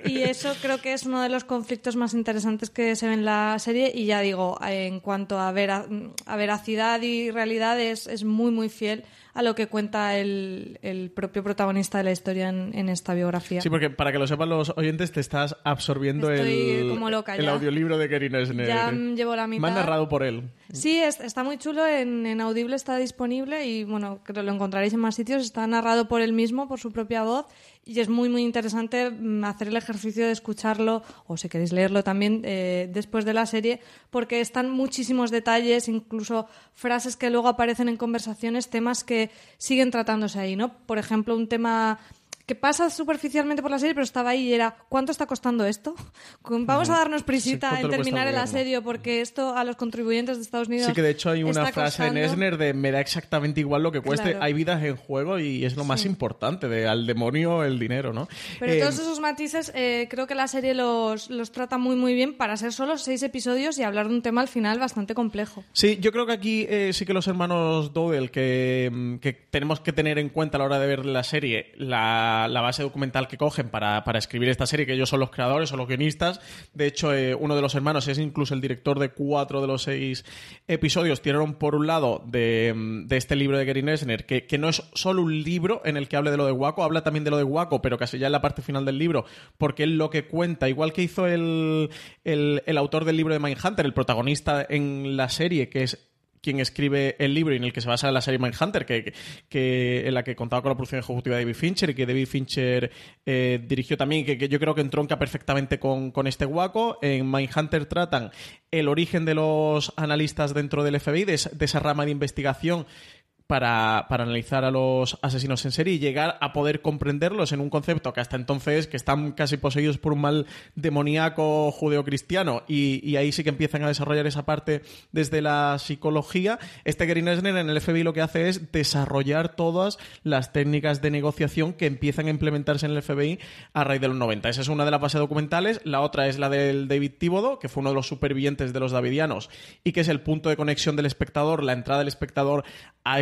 Y 0.06 0.24
eso 0.24 0.54
creo 0.62 0.80
que 0.82 0.92
es 0.92 1.06
uno 1.06 1.22
de 1.22 1.30
los 1.30 1.46
conflictos 1.46 1.96
más 1.96 2.14
interesantes 2.14 2.70
que 2.70 2.98
se 2.98 3.08
ve 3.08 3.14
en 3.14 3.24
la 3.24 3.58
serie. 3.60 3.92
Y 3.94 4.06
ya 4.06 4.20
digo, 4.20 4.60
en 4.62 5.00
cuanto 5.00 5.40
a, 5.40 5.52
ver, 5.54 5.72
a 5.72 6.36
veracidad 6.36 7.02
y 7.02 7.32
realidad, 7.32 7.80
es, 7.80 8.08
es 8.08 8.26
muy, 8.26 8.52
muy 8.52 8.68
fiel 8.68 9.06
a 9.38 9.44
lo 9.44 9.54
que 9.54 9.68
cuenta 9.68 10.18
el, 10.18 10.80
el 10.82 11.12
propio 11.12 11.44
protagonista 11.44 12.00
de 12.00 12.04
la 12.06 12.12
historia 12.12 12.50
en, 12.50 12.90
esta 12.90 13.14
biografía. 13.14 13.62
Sí, 13.62 13.70
porque 13.70 13.92
para 13.92 14.12
que 14.12 14.18
lo 14.18 14.26
sepan 14.26 14.50
los 14.50 14.74
oyentes, 14.76 15.12
te 15.12 15.20
estás 15.20 15.56
absorbiendo 15.64 16.32
el, 16.32 16.98
el 17.38 17.48
audiolibro 17.48 18.00
de 18.00 18.10
Kerin 18.10 18.34
Esner. 18.34 18.68
Ya 18.68 18.92
llevo 18.92 19.36
la 19.36 19.46
mitad. 19.46 19.62
Más 19.62 19.76
narrado 19.76 20.10
por 20.10 20.24
él. 20.24 20.50
Sí, 20.74 20.98
está 20.98 21.44
muy 21.44 21.60
chulo. 21.60 21.86
En, 21.86 22.26
en 22.26 22.42
Audible 22.42 22.76
está 22.76 22.98
disponible 22.98 23.68
y, 23.68 23.84
bueno, 23.84 24.22
creo 24.24 24.38
que 24.38 24.42
lo 24.42 24.52
encontraréis 24.52 24.94
en 24.94 25.02
más 25.02 25.14
sitios. 25.14 25.44
Está 25.44 25.68
narrado 25.68 26.08
por 26.08 26.22
él 26.22 26.34
mismo, 26.34 26.68
por 26.68 26.80
su 26.80 26.92
propia 26.92 27.22
voz 27.22 27.46
y 27.88 28.02
es 28.02 28.10
muy, 28.10 28.28
muy 28.28 28.44
interesante 28.44 29.10
mm, 29.10 29.46
hacer 29.46 29.70
el 29.70 29.78
ejercicio 29.78 30.26
de 30.26 30.32
escucharlo, 30.32 31.04
o 31.26 31.38
si 31.38 31.48
queréis 31.48 31.72
leerlo 31.72 32.04
también 32.04 32.42
eh, 32.44 32.90
después 32.92 33.24
de 33.24 33.34
la 33.34 33.46
serie, 33.46 33.80
porque 34.10 34.42
están 34.42 34.70
muchísimos 34.70 35.32
detalles, 35.32 35.88
incluso 35.88 36.48
frases 36.74 37.16
que 37.16 37.30
luego 37.30 37.48
aparecen 37.48 37.88
en 37.88 37.98
conversaciones, 37.98 38.70
temas 38.70 39.04
que 39.04 39.32
siguen 39.58 39.90
tratándose 39.90 40.40
ahí, 40.40 40.56
¿no? 40.56 40.74
Por 40.86 40.98
ejemplo, 40.98 41.36
un 41.36 41.48
tema 41.48 42.00
que 42.48 42.56
pasa 42.56 42.90
superficialmente 42.90 43.62
por 43.62 43.70
la 43.70 43.78
serie, 43.78 43.94
pero 43.94 44.06
estaba 44.06 44.30
ahí 44.30 44.48
y 44.48 44.54
era, 44.54 44.78
¿cuánto 44.88 45.12
está 45.12 45.26
costando 45.26 45.66
esto? 45.66 45.94
Vamos 46.50 46.90
a 46.90 46.94
darnos 46.94 47.24
prisita 47.24 47.80
en 47.82 47.90
terminar 47.90 48.26
el 48.28 48.38
asedio 48.38 48.82
porque 48.82 49.20
esto 49.20 49.54
a 49.56 49.66
los 49.66 49.76
contribuyentes 49.76 50.38
de 50.38 50.44
Estados 50.44 50.70
Unidos. 50.70 50.88
Sí, 50.88 50.94
que 50.94 51.02
de 51.02 51.10
hecho 51.10 51.30
hay 51.30 51.44
una 51.44 51.66
frase 51.74 52.08
en 52.08 52.16
Esner 52.16 52.58
de 52.58 52.74
me 52.74 52.92
da 52.92 53.02
exactamente 53.02 53.60
igual 53.60 53.84
lo 53.84 53.92
que 53.92 54.00
cueste, 54.00 54.38
hay 54.40 54.54
vidas 54.54 54.82
en 54.82 54.96
juego 54.96 55.40
y 55.40 55.66
es 55.66 55.76
lo 55.76 55.84
más 55.84 56.06
importante, 56.06 56.70
de 56.70 56.88
al 56.88 57.06
demonio 57.06 57.66
el 57.66 57.80
dinero, 57.80 58.14
¿no? 58.14 58.30
Pero 58.60 58.72
eh, 58.72 58.80
todos 58.80 58.96
esos 58.96 59.20
matices 59.20 59.74
eh, 59.76 60.08
creo 60.10 60.26
que 60.26 60.36
la 60.36 60.48
serie 60.48 60.74
los, 60.74 61.30
los 61.30 61.52
trata 61.52 61.78
muy 61.78 61.98
muy 61.98 62.14
bien 62.14 62.38
para 62.38 62.56
ser 62.56 62.72
solo 62.72 62.98
seis 62.98 63.24
episodios 63.24 63.78
y 63.78 63.84
hablar 63.84 64.08
de 64.08 64.14
un 64.14 64.22
tema 64.22 64.40
al 64.40 64.48
final 64.48 64.80
bastante 64.80 65.14
complejo. 65.14 65.66
Sí, 65.74 65.98
yo 66.00 66.14
creo 66.14 66.26
que 66.26 66.32
aquí 66.32 66.66
eh, 66.70 66.92
sí 66.94 67.06
que 67.06 67.14
los 67.14 67.28
hermanos 67.28 67.92
Dowell 67.92 68.32
que, 68.32 68.90
mm, 68.90 69.16
que 69.18 69.34
tenemos 69.34 69.82
que 69.82 69.92
tener 69.92 70.18
en 70.18 70.30
cuenta 70.30 70.56
a 70.56 70.60
la 70.60 70.66
hora 70.66 70.80
de 70.80 70.88
ver 70.88 71.06
la 71.06 71.24
serie, 71.24 71.74
la 71.76 72.37
la, 72.48 72.62
base 72.62 72.84
documental 72.84 73.28
que 73.28 73.38
cogen 73.38 73.70
para, 73.70 74.04
escribir 74.16 74.50
esta 74.50 74.66
serie, 74.66 74.86
que 74.86 74.94
ellos 74.94 75.10
son 75.10 75.20
los 75.20 75.32
creadores, 75.32 75.70
son 75.70 75.80
los 75.80 75.88
guionistas. 75.88 76.40
De 76.74 76.86
hecho, 76.86 77.14
eh, 77.14 77.34
uno 77.34 77.56
de 77.56 77.62
los 77.62 77.74
hermanos 77.76 78.08
es 78.08 78.20
incluso 78.20 78.54
el 78.54 78.62
director 78.62 79.00
de 79.00 79.10
cuatro 79.10 79.62
de 79.62 79.68
los 79.68 79.84
seis 79.84 80.26
episodios. 80.68 81.22
Tiraron 81.22 81.56
por 81.56 81.76
un 81.76 81.88
lado 81.88 82.24
de, 82.26 83.06
este 83.10 83.36
libro 83.36 83.58
de 83.58 83.66
Gary 83.66 83.82
Nesner, 83.82 84.26
que, 84.26 84.46
que, 84.46 84.58
no 84.58 84.70
es 84.70 84.84
solo 84.94 85.24
un 85.24 85.44
libro 85.44 85.82
en 85.86 85.98
el 85.98 86.08
que 86.08 86.18
hable 86.18 86.32
de 86.32 86.38
lo 86.38 86.46
de 86.46 86.52
Waco, 86.52 86.84
habla 86.84 87.04
también 87.04 87.24
de 87.24 87.32
lo 87.32 87.38
de 87.38 87.44
Waco, 87.44 87.82
pero 87.82 87.98
casi 87.98 88.20
ya 88.20 88.28
en 88.28 88.34
la 88.34 88.42
parte 88.42 88.62
final 88.62 88.86
del 88.86 88.98
libro, 88.98 89.26
porque 89.58 89.84
él 89.84 89.98
lo 89.98 90.10
que 90.10 90.28
cuenta, 90.28 90.70
igual 90.70 90.94
que 90.94 91.04
hizo 91.04 91.26
el, 91.28 91.90
el 92.24 92.78
autor 92.78 93.06
del 93.06 93.18
libro 93.18 93.34
de 93.34 93.40
Mindhunter, 93.40 93.86
el 93.86 93.94
protagonista 93.94 94.66
en 94.68 95.18
la 95.18 95.30
serie, 95.30 95.70
que 95.70 95.84
es 95.84 96.07
quien 96.42 96.60
escribe 96.60 97.16
el 97.20 97.34
libro 97.34 97.54
en 97.54 97.64
el 97.64 97.74
que 97.74 97.82
se 97.82 97.88
basa 97.88 98.12
la 98.12 98.22
serie 98.22 98.40
Mindhunter, 98.40 98.86
que, 98.86 99.14
que, 99.50 100.08
en 100.08 100.14
la 100.14 100.24
que 100.24 100.36
contaba 100.36 100.62
con 100.62 100.70
la 100.70 100.76
producción 100.76 101.00
ejecutiva 101.00 101.36
de 101.36 101.44
David 101.44 101.56
Fincher 101.56 101.90
y 101.90 101.94
que 101.94 102.06
David 102.06 102.28
Fincher 102.28 102.92
eh, 103.26 103.60
dirigió 103.68 103.98
también, 103.98 104.26
que, 104.26 104.48
yo 104.48 104.60
creo 104.60 104.76
que 104.76 104.82
entronca 104.82 105.20
perfectamente 105.20 105.80
con, 105.80 106.12
con 106.12 106.28
este 106.28 106.46
guaco. 106.46 107.00
En 107.02 107.30
Mindhunter 107.30 107.86
tratan 107.86 108.32
el 108.72 108.88
origen 108.88 109.26
de 109.26 109.36
los 109.36 109.94
analistas 109.96 110.54
dentro 110.54 110.84
del 110.84 111.00
FBI, 111.00 111.26
de 111.26 111.36
esa 111.36 111.80
rama 111.80 112.06
de 112.06 112.12
investigación 112.12 112.86
para, 113.48 114.00
analizar 114.00 114.66
a 114.66 114.72
los 114.72 115.18
asesinos 115.22 115.64
en 115.66 115.72
serie 115.72 115.94
y 115.94 116.00
llegar 116.00 116.38
a 116.42 116.52
poder 116.52 116.82
comprenderlos 116.82 117.54
en 117.54 117.62
un 117.62 117.70
concepto 117.70 118.14
que 118.14 118.20
hasta 118.20 118.36
entonces 118.36 118.88
que 118.88 118.98
están 118.98 119.32
casi 119.32 119.58
poseídos 119.58 119.98
por 119.98 120.14
un 120.14 120.22
mal 120.22 120.46
demoníaco 120.76 121.72
judeocristiano 121.72 122.64
y, 122.68 123.00
y 123.10 123.16
ahí 123.16 123.32
sí 123.32 123.44
que 123.44 123.50
empiezan 123.50 123.84
a 123.84 123.88
desarrollar 123.88 124.28
esa 124.28 124.46
parte 124.46 124.82
desde 125.12 125.42
la 125.42 125.78
psicología. 125.80 126.60
Este 126.84 127.06
Gary 127.06 127.22
Nesner 127.22 127.56
en 127.56 127.70
el 127.70 127.80
FBI 127.80 128.04
lo 128.04 128.14
que 128.14 128.22
hace 128.22 128.50
es 128.50 128.72
desarrollar 128.72 129.56
todas 129.56 129.98
las 130.24 130.52
técnicas 130.52 131.02
de 131.02 131.12
negociación 131.12 131.74
que 131.74 131.86
empiezan 131.86 132.28
a 132.28 132.32
implementarse 132.32 132.86
en 132.86 132.92
el 132.92 133.02
FBI 133.02 133.40
a 133.74 133.84
raíz 133.84 134.02
de 134.02 134.10
los 134.10 134.18
90. 134.18 134.50
Esa 134.50 134.62
es 134.62 134.68
una 134.68 134.84
de 134.84 134.92
las 134.92 135.02
bases 135.02 135.20
documentales. 135.20 135.80
La 135.86 136.02
otra 136.02 136.28
es 136.28 136.38
la 136.38 136.50
del 136.50 136.88
David 136.88 137.14
Tíbodo, 137.18 137.60
que 137.60 137.70
fue 137.70 137.82
uno 137.82 137.92
de 137.92 137.96
los 137.96 138.08
supervivientes 138.08 138.74
de 138.74 138.80
los 138.80 138.92
davidianos 138.92 139.50
y 139.84 139.94
que 139.94 140.02
es 140.02 140.10
el 140.10 140.22
punto 140.22 140.50
de 140.50 140.58
conexión 140.58 140.96
del 140.96 141.06
espectador, 141.06 141.64
la 141.64 141.74
entrada 141.74 142.00
del 142.00 142.08
espectador 142.10 142.64
a 143.04 143.22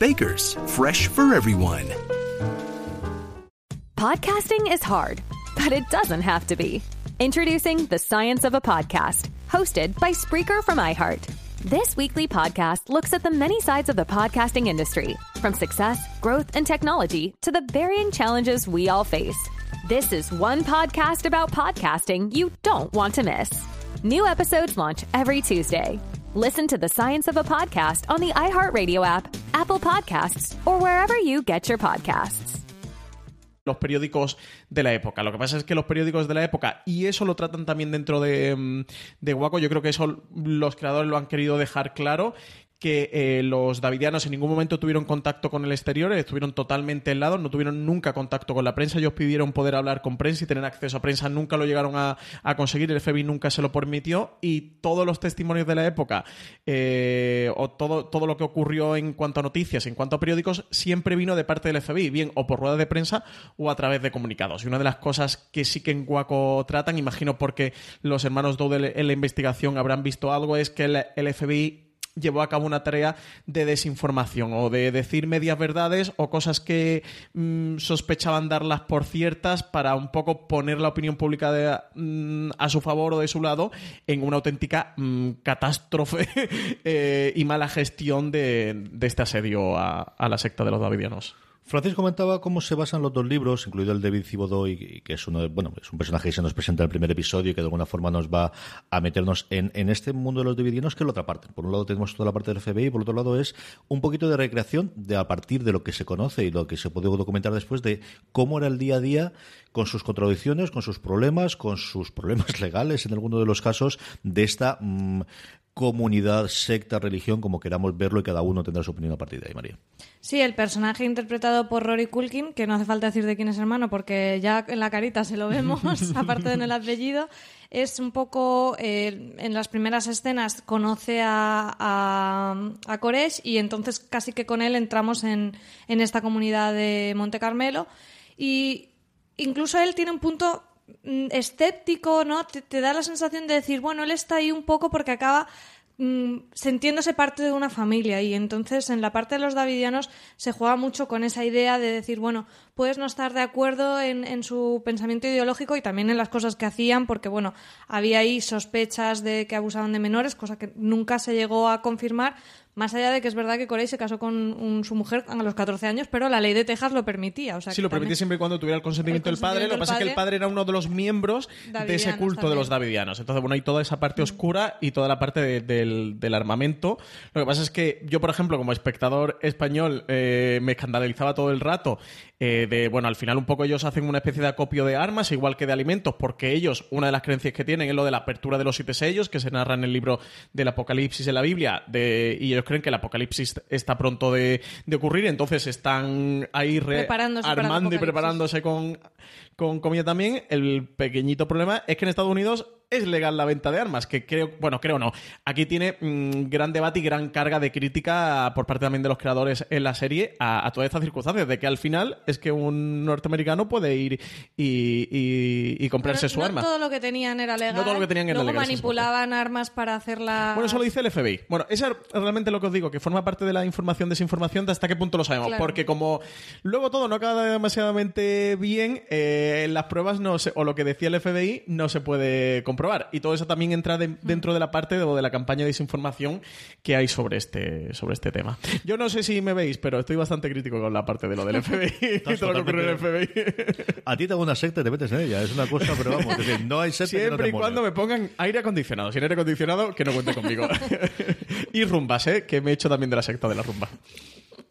Bakers, 0.00 0.54
fresh 0.66 1.08
for 1.08 1.34
everyone. 1.34 1.84
Podcasting 3.98 4.72
is 4.72 4.82
hard, 4.82 5.20
but 5.54 5.72
it 5.72 5.90
doesn't 5.90 6.22
have 6.22 6.46
to 6.46 6.56
be. 6.56 6.80
Introducing 7.18 7.84
The 7.84 7.98
Science 7.98 8.44
of 8.44 8.54
a 8.54 8.62
Podcast, 8.62 9.28
hosted 9.50 9.94
by 10.00 10.12
Spreaker 10.12 10.64
from 10.64 10.78
iHeart. 10.78 11.20
This 11.66 11.98
weekly 11.98 12.26
podcast 12.26 12.88
looks 12.88 13.12
at 13.12 13.22
the 13.22 13.30
many 13.30 13.60
sides 13.60 13.90
of 13.90 13.96
the 13.96 14.06
podcasting 14.06 14.68
industry, 14.68 15.18
from 15.38 15.52
success, 15.52 16.02
growth, 16.22 16.56
and 16.56 16.66
technology 16.66 17.34
to 17.42 17.52
the 17.52 17.68
varying 17.70 18.10
challenges 18.10 18.66
we 18.66 18.88
all 18.88 19.04
face. 19.04 19.36
This 19.86 20.14
is 20.14 20.32
one 20.32 20.64
podcast 20.64 21.26
about 21.26 21.52
podcasting 21.52 22.34
you 22.34 22.50
don't 22.62 22.90
want 22.94 23.14
to 23.16 23.22
miss. 23.22 23.50
New 24.02 24.26
episodes 24.26 24.78
launch 24.78 25.04
every 25.12 25.42
Tuesday. 25.42 26.00
Listen 26.36 26.68
to 26.68 26.78
the 26.78 26.88
science 26.88 27.26
of 27.26 27.36
a 27.36 27.42
podcast 27.42 28.04
on 28.08 28.20
the 28.20 28.32
iHeartRadio 28.34 29.04
app, 29.04 29.26
Apple 29.52 29.80
Podcasts, 29.80 30.54
or 30.64 30.78
wherever 30.78 31.18
you 31.18 31.42
get 31.42 31.68
your 31.68 31.76
podcasts. 31.76 32.64
Los 33.64 33.78
periódicos 33.78 34.36
de 34.68 34.84
la 34.84 34.92
época. 34.94 35.24
Lo 35.24 35.32
que 35.32 35.38
pasa 35.38 35.56
es 35.56 35.64
que 35.64 35.74
los 35.74 35.86
periódicos 35.86 36.28
de 36.28 36.34
la 36.34 36.44
época, 36.44 36.82
y 36.86 37.06
eso 37.06 37.24
lo 37.24 37.34
tratan 37.34 37.66
también 37.66 37.90
dentro 37.90 38.20
de, 38.20 38.54
mm, 38.54 38.84
de 39.20 39.34
Waco, 39.34 39.58
yo 39.58 39.68
creo 39.68 39.82
que 39.82 39.88
eso 39.88 40.22
los 40.32 40.76
creadores 40.76 41.10
lo 41.10 41.16
han 41.16 41.26
querido 41.26 41.58
dejar 41.58 41.94
claro, 41.94 42.34
que 42.80 43.10
eh, 43.12 43.42
los 43.42 43.82
davidianos 43.82 44.24
en 44.24 44.32
ningún 44.32 44.48
momento 44.48 44.80
tuvieron 44.80 45.04
contacto 45.04 45.50
con 45.50 45.66
el 45.66 45.70
exterior, 45.70 46.10
estuvieron 46.14 46.54
totalmente 46.54 47.10
helados, 47.10 47.38
no 47.38 47.50
tuvieron 47.50 47.84
nunca 47.84 48.14
contacto 48.14 48.54
con 48.54 48.64
la 48.64 48.74
prensa, 48.74 48.98
ellos 48.98 49.12
pidieron 49.12 49.52
poder 49.52 49.74
hablar 49.74 50.00
con 50.00 50.16
prensa 50.16 50.44
y 50.44 50.46
tener 50.46 50.64
acceso 50.64 50.96
a 50.96 51.02
prensa, 51.02 51.28
nunca 51.28 51.58
lo 51.58 51.66
llegaron 51.66 51.92
a, 51.94 52.16
conseguir, 52.56 52.90
el 52.90 52.98
FBI 52.98 53.22
nunca 53.22 53.50
se 53.50 53.60
lo 53.60 53.70
permitió. 53.70 54.38
Y 54.40 54.78
todos 54.80 55.04
los 55.04 55.20
testimonios 55.20 55.66
de 55.66 55.74
la 55.74 55.86
época 55.86 56.24
eh, 56.64 57.52
o 57.54 57.70
todo, 57.70 58.06
todo 58.06 58.26
lo 58.26 58.38
que 58.38 58.44
ocurrió 58.44 58.96
en 58.96 59.12
cuanto 59.12 59.40
a 59.40 59.42
noticias, 59.42 59.84
en 59.86 59.94
cuanto 59.94 60.16
a 60.16 60.20
periódicos, 60.20 60.64
siempre 60.70 61.16
vino 61.16 61.36
de 61.36 61.44
parte 61.44 61.70
del 61.70 61.82
FBI, 61.82 62.08
bien 62.08 62.32
o 62.34 62.46
por 62.46 62.60
rueda 62.60 62.76
de 62.76 62.86
prensa 62.86 63.24
o 63.58 63.70
a 63.70 63.76
través 63.76 64.00
de 64.00 64.10
comunicados. 64.10 64.64
Y 64.64 64.68
una 64.68 64.78
de 64.78 64.84
las 64.84 64.96
cosas 64.96 65.36
que 65.52 65.66
sí 65.66 65.82
que 65.82 65.90
en 65.90 66.06
Guaco 66.06 66.64
tratan, 66.66 66.96
imagino 66.96 67.36
porque 67.36 67.74
los 68.00 68.24
hermanos 68.24 68.56
Dowdell 68.56 68.92
en 68.96 69.06
la 69.06 69.12
investigación 69.12 69.76
habrán 69.76 70.02
visto 70.02 70.32
algo, 70.32 70.56
es 70.56 70.70
que 70.70 70.84
el 70.84 71.34
FBI 71.34 71.89
llevó 72.20 72.42
a 72.42 72.48
cabo 72.48 72.66
una 72.66 72.82
tarea 72.82 73.16
de 73.46 73.64
desinformación 73.64 74.52
o 74.52 74.70
de 74.70 74.92
decir 74.92 75.26
medias 75.26 75.58
verdades 75.58 76.12
o 76.16 76.30
cosas 76.30 76.60
que 76.60 77.02
mm, 77.34 77.78
sospechaban 77.78 78.48
darlas 78.48 78.82
por 78.82 79.04
ciertas 79.04 79.62
para 79.62 79.94
un 79.94 80.10
poco 80.12 80.46
poner 80.46 80.80
la 80.80 80.88
opinión 80.88 81.16
pública 81.16 81.90
mm, 81.94 82.50
a 82.58 82.68
su 82.68 82.80
favor 82.80 83.14
o 83.14 83.18
de 83.20 83.28
su 83.28 83.42
lado 83.42 83.70
en 84.06 84.22
una 84.22 84.36
auténtica 84.36 84.94
mm, 84.96 85.30
catástrofe 85.42 86.28
eh, 86.84 87.32
y 87.34 87.44
mala 87.44 87.68
gestión 87.68 88.30
de, 88.30 88.90
este 89.00 89.22
asedio 89.22 89.76
a, 89.76 90.02
a 90.02 90.28
la 90.28 90.38
secta 90.38 90.64
de 90.64 90.70
los 90.70 90.80
davidianos. 90.80 91.34
Francis 91.70 91.94
comentaba 91.94 92.40
cómo 92.40 92.60
se 92.60 92.74
basan 92.74 93.00
los 93.00 93.12
dos 93.12 93.24
libros, 93.24 93.64
incluido 93.68 93.92
el 93.92 94.00
de 94.00 94.10
David 94.10 94.26
y 94.66 95.00
que 95.02 95.12
es 95.12 95.28
uno 95.28 95.48
bueno, 95.48 95.72
es 95.80 95.92
un 95.92 95.98
personaje 95.98 96.30
que 96.30 96.32
se 96.32 96.42
nos 96.42 96.52
presenta 96.52 96.82
en 96.82 96.86
el 96.86 96.90
primer 96.90 97.12
episodio 97.12 97.52
y 97.52 97.54
que 97.54 97.60
de 97.60 97.66
alguna 97.66 97.86
forma 97.86 98.10
nos 98.10 98.26
va 98.26 98.50
a 98.90 99.00
meternos 99.00 99.46
en, 99.50 99.70
en 99.76 99.88
este 99.88 100.12
mundo 100.12 100.40
de 100.40 100.46
los 100.46 100.56
Davidianos, 100.56 100.96
que 100.96 101.04
es 101.04 101.06
la 101.06 101.12
otra 101.12 101.26
parte. 101.26 101.46
Por 101.54 101.66
un 101.66 101.70
lado 101.70 101.86
tenemos 101.86 102.12
toda 102.16 102.26
la 102.26 102.32
parte 102.32 102.52
del 102.52 102.60
FBI, 102.60 102.86
y 102.86 102.90
por 102.90 103.02
otro 103.02 103.14
lado 103.14 103.38
es 103.38 103.54
un 103.86 104.00
poquito 104.00 104.28
de 104.28 104.36
recreación 104.36 104.92
de 104.96 105.14
a 105.14 105.28
partir 105.28 105.62
de 105.62 105.70
lo 105.70 105.84
que 105.84 105.92
se 105.92 106.04
conoce 106.04 106.44
y 106.44 106.50
lo 106.50 106.66
que 106.66 106.76
se 106.76 106.90
puede 106.90 107.06
documentar 107.06 107.52
después 107.52 107.82
de 107.82 108.00
cómo 108.32 108.58
era 108.58 108.66
el 108.66 108.76
día 108.76 108.96
a 108.96 109.00
día 109.00 109.32
con 109.70 109.86
sus 109.86 110.02
contradicciones, 110.02 110.72
con 110.72 110.82
sus 110.82 110.98
problemas, 110.98 111.54
con 111.54 111.76
sus 111.76 112.10
problemas 112.10 112.60
legales 112.60 113.06
en 113.06 113.12
alguno 113.12 113.38
de 113.38 113.46
los 113.46 113.62
casos 113.62 114.00
de 114.24 114.42
esta 114.42 114.76
mm, 114.80 115.20
comunidad, 115.74 116.48
secta, 116.48 116.98
religión, 116.98 117.40
como 117.40 117.60
queramos 117.60 117.96
verlo 117.96 118.20
y 118.20 118.22
cada 118.22 118.42
uno 118.42 118.62
tendrá 118.62 118.82
su 118.82 118.90
opinión 118.90 119.12
a 119.12 119.16
partir 119.16 119.40
de 119.40 119.48
ahí, 119.48 119.54
María. 119.54 119.78
Sí, 120.20 120.40
el 120.40 120.54
personaje 120.54 121.04
interpretado 121.04 121.68
por 121.68 121.84
Rory 121.84 122.06
Culkin, 122.06 122.52
que 122.52 122.66
no 122.66 122.74
hace 122.74 122.84
falta 122.84 123.06
decir 123.06 123.24
de 123.24 123.36
quién 123.36 123.48
es 123.48 123.58
hermano 123.58 123.88
porque 123.88 124.40
ya 124.42 124.64
en 124.68 124.80
la 124.80 124.90
carita 124.90 125.24
se 125.24 125.36
lo 125.36 125.48
vemos, 125.48 125.80
aparte 126.16 126.48
de 126.48 126.54
en 126.54 126.62
el 126.62 126.72
apellido, 126.72 127.28
es 127.70 127.98
un 127.98 128.10
poco, 128.10 128.76
eh, 128.78 129.34
en 129.38 129.54
las 129.54 129.68
primeras 129.68 130.06
escenas 130.06 130.60
conoce 130.62 131.22
a, 131.22 131.74
a, 131.78 132.70
a 132.86 132.98
Koresh 132.98 133.40
y 133.44 133.58
entonces 133.58 134.00
casi 134.00 134.32
que 134.32 134.44
con 134.44 134.62
él 134.62 134.74
entramos 134.74 135.24
en, 135.24 135.56
en 135.88 136.00
esta 136.00 136.20
comunidad 136.20 136.74
de 136.74 137.14
Monte 137.16 137.38
Carmelo 137.38 137.86
y 138.36 138.90
incluso 139.36 139.78
él 139.78 139.94
tiene 139.94 140.10
un 140.10 140.18
punto 140.18 140.64
escéptico, 141.02 142.24
¿no? 142.24 142.44
Te, 142.46 142.80
da 142.80 142.92
la 142.92 143.02
sensación 143.02 143.46
de 143.46 143.54
decir, 143.54 143.80
bueno, 143.80 144.04
él 144.04 144.10
está 144.10 144.36
ahí 144.36 144.52
un 144.52 144.62
poco 144.62 144.90
porque 144.90 145.12
acaba 145.12 145.46
mm, 145.98 146.36
sintiéndose 146.52 147.14
parte 147.14 147.42
de 147.42 147.52
una 147.52 147.70
familia 147.70 148.22
y 148.22 148.34
entonces 148.34 148.90
en 148.90 149.00
la 149.00 149.12
parte 149.12 149.36
de 149.36 149.40
los 149.40 149.54
davidianos 149.54 150.10
se 150.36 150.52
juega 150.52 150.76
mucho 150.76 151.08
con 151.08 151.24
esa 151.24 151.44
idea 151.44 151.78
de 151.78 151.92
decir, 151.92 152.20
bueno, 152.20 152.46
puedes 152.74 152.98
no 152.98 153.06
estar 153.06 153.32
de 153.32 153.40
acuerdo 153.40 154.00
en, 154.00 154.24
en, 154.24 154.42
su 154.42 154.82
pensamiento 154.84 155.26
ideológico 155.26 155.76
y 155.76 155.82
también 155.82 156.10
en 156.10 156.16
las 156.16 156.28
cosas 156.28 156.56
que 156.56 156.66
hacían, 156.66 157.06
porque 157.06 157.28
bueno, 157.28 157.54
había 157.88 158.20
ahí 158.20 158.40
sospechas 158.40 159.22
de 159.22 159.46
que 159.46 159.56
abusaban 159.56 159.92
de 159.92 159.98
menores, 159.98 160.34
cosa 160.34 160.58
que 160.58 160.72
nunca 160.76 161.18
se 161.18 161.34
llegó 161.34 161.68
a 161.68 161.82
confirmar, 161.82 162.36
más 162.74 162.94
allá 162.94 163.10
de 163.10 163.20
que 163.20 163.28
es 163.28 163.34
verdad 163.34 163.58
que 163.58 163.66
Corey 163.66 163.86
se 163.86 163.98
casó 163.98 164.18
con 164.18 164.82
su 164.84 164.94
mujer 164.94 165.24
a 165.28 165.34
los 165.36 165.54
14 165.54 165.86
años, 165.86 166.08
pero 166.10 166.28
la 166.28 166.40
ley 166.40 166.54
de 166.54 166.64
Texas 166.64 166.92
lo 166.92 167.04
permitía. 167.04 167.56
O 167.56 167.60
sea, 167.60 167.72
sí, 167.72 167.82
lo 167.82 167.90
permitía 167.90 168.16
siempre 168.16 168.36
y 168.36 168.38
cuando 168.38 168.58
tuviera 168.58 168.76
el 168.76 168.82
consentimiento, 168.82 169.30
del 169.30 169.38
padre. 169.38 169.66
Lo 169.66 169.74
que 169.74 169.78
pasa 169.78 169.94
es 169.94 169.98
que 169.98 170.08
el 170.08 170.14
padre 170.14 170.36
era 170.36 170.46
uno 170.46 170.64
de 170.64 170.72
los 170.72 170.88
miembros 170.88 171.48
de 171.86 171.94
ese 171.94 172.16
culto 172.16 172.48
de 172.48 172.54
los 172.54 172.68
davidianos. 172.68 173.20
Entonces, 173.20 173.40
bueno, 173.40 173.54
hay 173.54 173.62
toda 173.62 173.82
esa 173.82 174.00
parte 174.00 174.22
oscura 174.22 174.78
y 174.80 174.92
toda 174.92 175.08
la 175.08 175.18
parte 175.18 175.60
del, 175.60 176.34
armamento. 176.34 176.98
Lo 177.34 177.42
que 177.42 177.46
pasa 177.46 177.62
es 177.62 177.70
que 177.70 178.06
yo, 178.08 178.20
por 178.20 178.30
ejemplo, 178.30 178.56
como 178.56 178.72
espectador 178.72 179.38
español, 179.42 180.04
eh, 180.08 180.60
me 180.62 180.72
escandalizaba 180.72 181.34
todo 181.34 181.50
el 181.50 181.60
rato 181.60 181.98
eh, 182.42 182.66
de, 182.70 182.88
bueno, 182.88 183.06
al 183.06 183.16
final 183.16 183.36
un 183.36 183.44
poco 183.44 183.64
ellos 183.64 183.84
hacen 183.84 184.08
una 184.08 184.18
especie 184.18 184.40
de 184.40 184.48
acopio 184.48 184.86
de 184.86 184.96
armas, 184.96 185.30
igual 185.30 185.58
que 185.58 185.66
de 185.66 185.74
alimentos, 185.74 186.14
porque 186.18 186.52
ellos, 186.52 186.86
una 186.90 187.08
de 187.08 187.12
las 187.12 187.20
creencias 187.20 187.52
que 187.52 187.66
tienen 187.66 187.90
es 187.90 187.94
lo 187.94 188.02
de 188.02 188.10
la 188.10 188.18
apertura 188.18 188.56
de 188.56 188.64
los 188.64 188.76
siete 188.76 188.94
sellos, 188.94 189.28
que 189.28 189.40
se 189.40 189.50
narra 189.50 189.74
en 189.74 189.84
el 189.84 189.92
libro 189.92 190.20
del 190.54 190.68
Apocalipsis 190.68 191.26
de 191.26 191.34
la 191.34 191.42
Biblia, 191.42 191.82
de, 191.86 192.38
y 192.40 192.54
ellos 192.60 192.66
creen 192.66 192.82
que 192.82 192.90
el 192.90 192.94
Apocalipsis 192.94 193.60
está 193.68 193.96
pronto 193.96 194.32
de, 194.32 194.60
ocurrir, 194.94 195.26
entonces 195.26 195.66
están 195.66 196.48
ahí 196.52 196.78
armando 197.42 197.94
y 197.94 197.98
preparándose 197.98 198.62
con, 198.62 198.98
con 199.56 199.80
comida 199.80 200.04
también. 200.04 200.44
El 200.48 200.86
pequeñito 200.86 201.48
problema 201.48 201.82
es 201.86 201.96
que 201.96 202.04
en 202.04 202.10
Estados 202.10 202.30
Unidos 202.30 202.66
es 202.90 203.06
legal 203.06 203.36
la 203.36 203.44
venta 203.44 203.70
de 203.70 203.78
armas, 203.78 204.08
que 204.08 204.26
creo, 204.26 204.50
bueno, 204.60 204.80
creo 204.80 204.98
no. 204.98 205.12
Aquí 205.44 205.64
tiene 205.64 205.96
mm, 206.00 206.48
gran 206.48 206.72
debate 206.72 206.98
y 206.98 207.02
gran 207.02 207.28
carga 207.28 207.60
de 207.60 207.70
crítica 207.70 208.50
por 208.54 208.66
parte 208.66 208.84
también 208.84 209.02
de 209.02 209.08
los 209.08 209.16
creadores 209.16 209.64
en 209.70 209.84
la 209.84 209.94
serie 209.94 210.34
a, 210.40 210.68
todas 210.74 210.86
estas 210.86 211.02
circunstancias, 211.02 211.46
de 211.46 211.58
que 211.60 211.68
al 211.68 211.78
final 211.78 212.18
es 212.26 212.38
que 212.38 212.50
un 212.50 213.04
norteamericano 213.04 213.68
puede 213.68 213.94
ir 213.94 214.20
y, 214.56 215.88
comprarse 215.88 216.28
su 216.28 216.42
arma. 216.42 216.60
No 216.60 216.66
todo 216.66 216.78
lo 216.78 216.90
que 216.90 217.00
tenían 217.00 217.38
era 217.40 217.56
legal. 217.56 217.76
No 217.76 217.82
todo 217.82 217.94
lo 217.94 218.00
que 218.00 218.06
tenían 218.08 218.28
era 218.28 218.42
Luego 218.42 218.58
manipulaban 218.58 219.32
armas 219.32 219.70
para 219.70 219.94
hacerla. 219.94 220.52
Bueno, 220.54 220.66
eso 220.66 220.78
lo 220.78 220.84
dice 220.84 221.00
el 221.00 221.10
FBI. 221.10 221.42
Bueno, 221.48 221.66
eso 221.68 221.86
es 221.86 221.96
realmente 222.12 222.50
lo 222.50 222.60
que 222.60 222.66
os 222.66 222.72
digo, 222.72 222.90
que 222.90 223.00
forma 223.00 223.24
parte 223.24 223.44
de 223.44 223.52
la 223.52 223.64
información, 223.64 224.08
desinformación, 224.08 224.66
de 224.66 224.72
hasta 224.72 224.88
qué 224.88 224.96
punto 224.96 225.16
lo 225.16 225.24
sabemos. 225.24 225.52
Porque 225.58 225.86
como 225.86 226.20
luego 226.62 226.90
todo 226.90 227.06
no 227.06 227.14
acaba 227.14 227.44
demasiadamente 227.44 228.56
bien, 228.56 229.04
eh, 229.10 229.68
las 229.70 229.84
pruebas 229.84 230.18
no 230.18 230.38
se, 230.38 230.52
o 230.56 230.64
lo 230.64 230.74
que 230.74 230.84
decía 230.84 231.08
el 231.08 231.20
FBI 231.20 231.64
no 231.66 231.88
se 231.88 232.00
puede 232.00 232.62
comprobar 232.64 232.79
probar. 232.80 233.10
Y 233.12 233.20
todo 233.20 233.34
eso 233.34 233.46
también 233.46 233.72
entra 233.72 233.98
dentro 233.98 234.54
de 234.54 234.58
la 234.58 234.70
parte 234.70 234.96
de, 234.98 235.04
de, 235.04 235.20
la 235.20 235.30
campaña 235.30 235.60
de 235.60 235.66
desinformación 235.66 236.40
que 236.82 236.96
hay 236.96 237.08
sobre 237.08 237.36
este, 237.36 237.92
sobre 237.92 238.14
este 238.14 238.32
tema. 238.32 238.58
Yo 238.84 238.96
no 238.96 239.10
sé 239.10 239.22
si 239.22 239.42
me 239.42 239.52
veis, 239.52 239.76
pero 239.76 239.98
estoy 240.00 240.16
bastante 240.16 240.50
crítico 240.50 240.80
con 240.80 240.90
la 240.90 241.04
parte 241.04 241.28
de 241.28 241.36
lo 241.36 241.44
del 241.44 241.62
FBI 241.62 241.92
y 242.26 242.36
todo 242.38 242.54
lo 242.54 242.64
que 242.64 242.70
ocurre 242.70 242.84
en 242.84 242.88
el 242.88 242.98
FBI. 242.98 244.02
A 244.06 244.16
ti 244.16 244.26
te 244.26 244.32
hago 244.32 244.42
una 244.42 244.54
secta 244.54 244.80
y 244.80 244.84
te 244.84 244.90
metes 244.90 245.12
en 245.12 245.20
ella. 245.20 245.42
Es 245.42 245.52
una 245.52 245.66
cosa, 245.66 245.92
pero 245.94 246.16
vamos, 246.16 246.36
no 246.64 246.80
hay 246.80 246.92
secta 246.92 247.18
Siempre 247.18 247.36
que 247.36 247.52
no 247.52 247.58
y 247.58 247.60
cuando 247.60 247.82
me 247.82 247.92
pongan 247.92 248.30
aire 248.38 248.60
acondicionado. 248.60 249.12
Sin 249.12 249.22
aire 249.24 249.34
acondicionado, 249.34 249.94
que 249.94 250.02
no 250.02 250.12
cuente 250.12 250.32
conmigo. 250.32 250.66
y 251.74 251.84
rumbas, 251.84 252.26
¿eh? 252.28 252.46
Que 252.46 252.62
me 252.62 252.70
he 252.70 252.74
hecho 252.74 252.88
también 252.88 253.10
de 253.10 253.16
la 253.16 253.22
secta 253.22 253.46
de 253.46 253.56
la 253.56 253.62
rumba. 253.62 253.90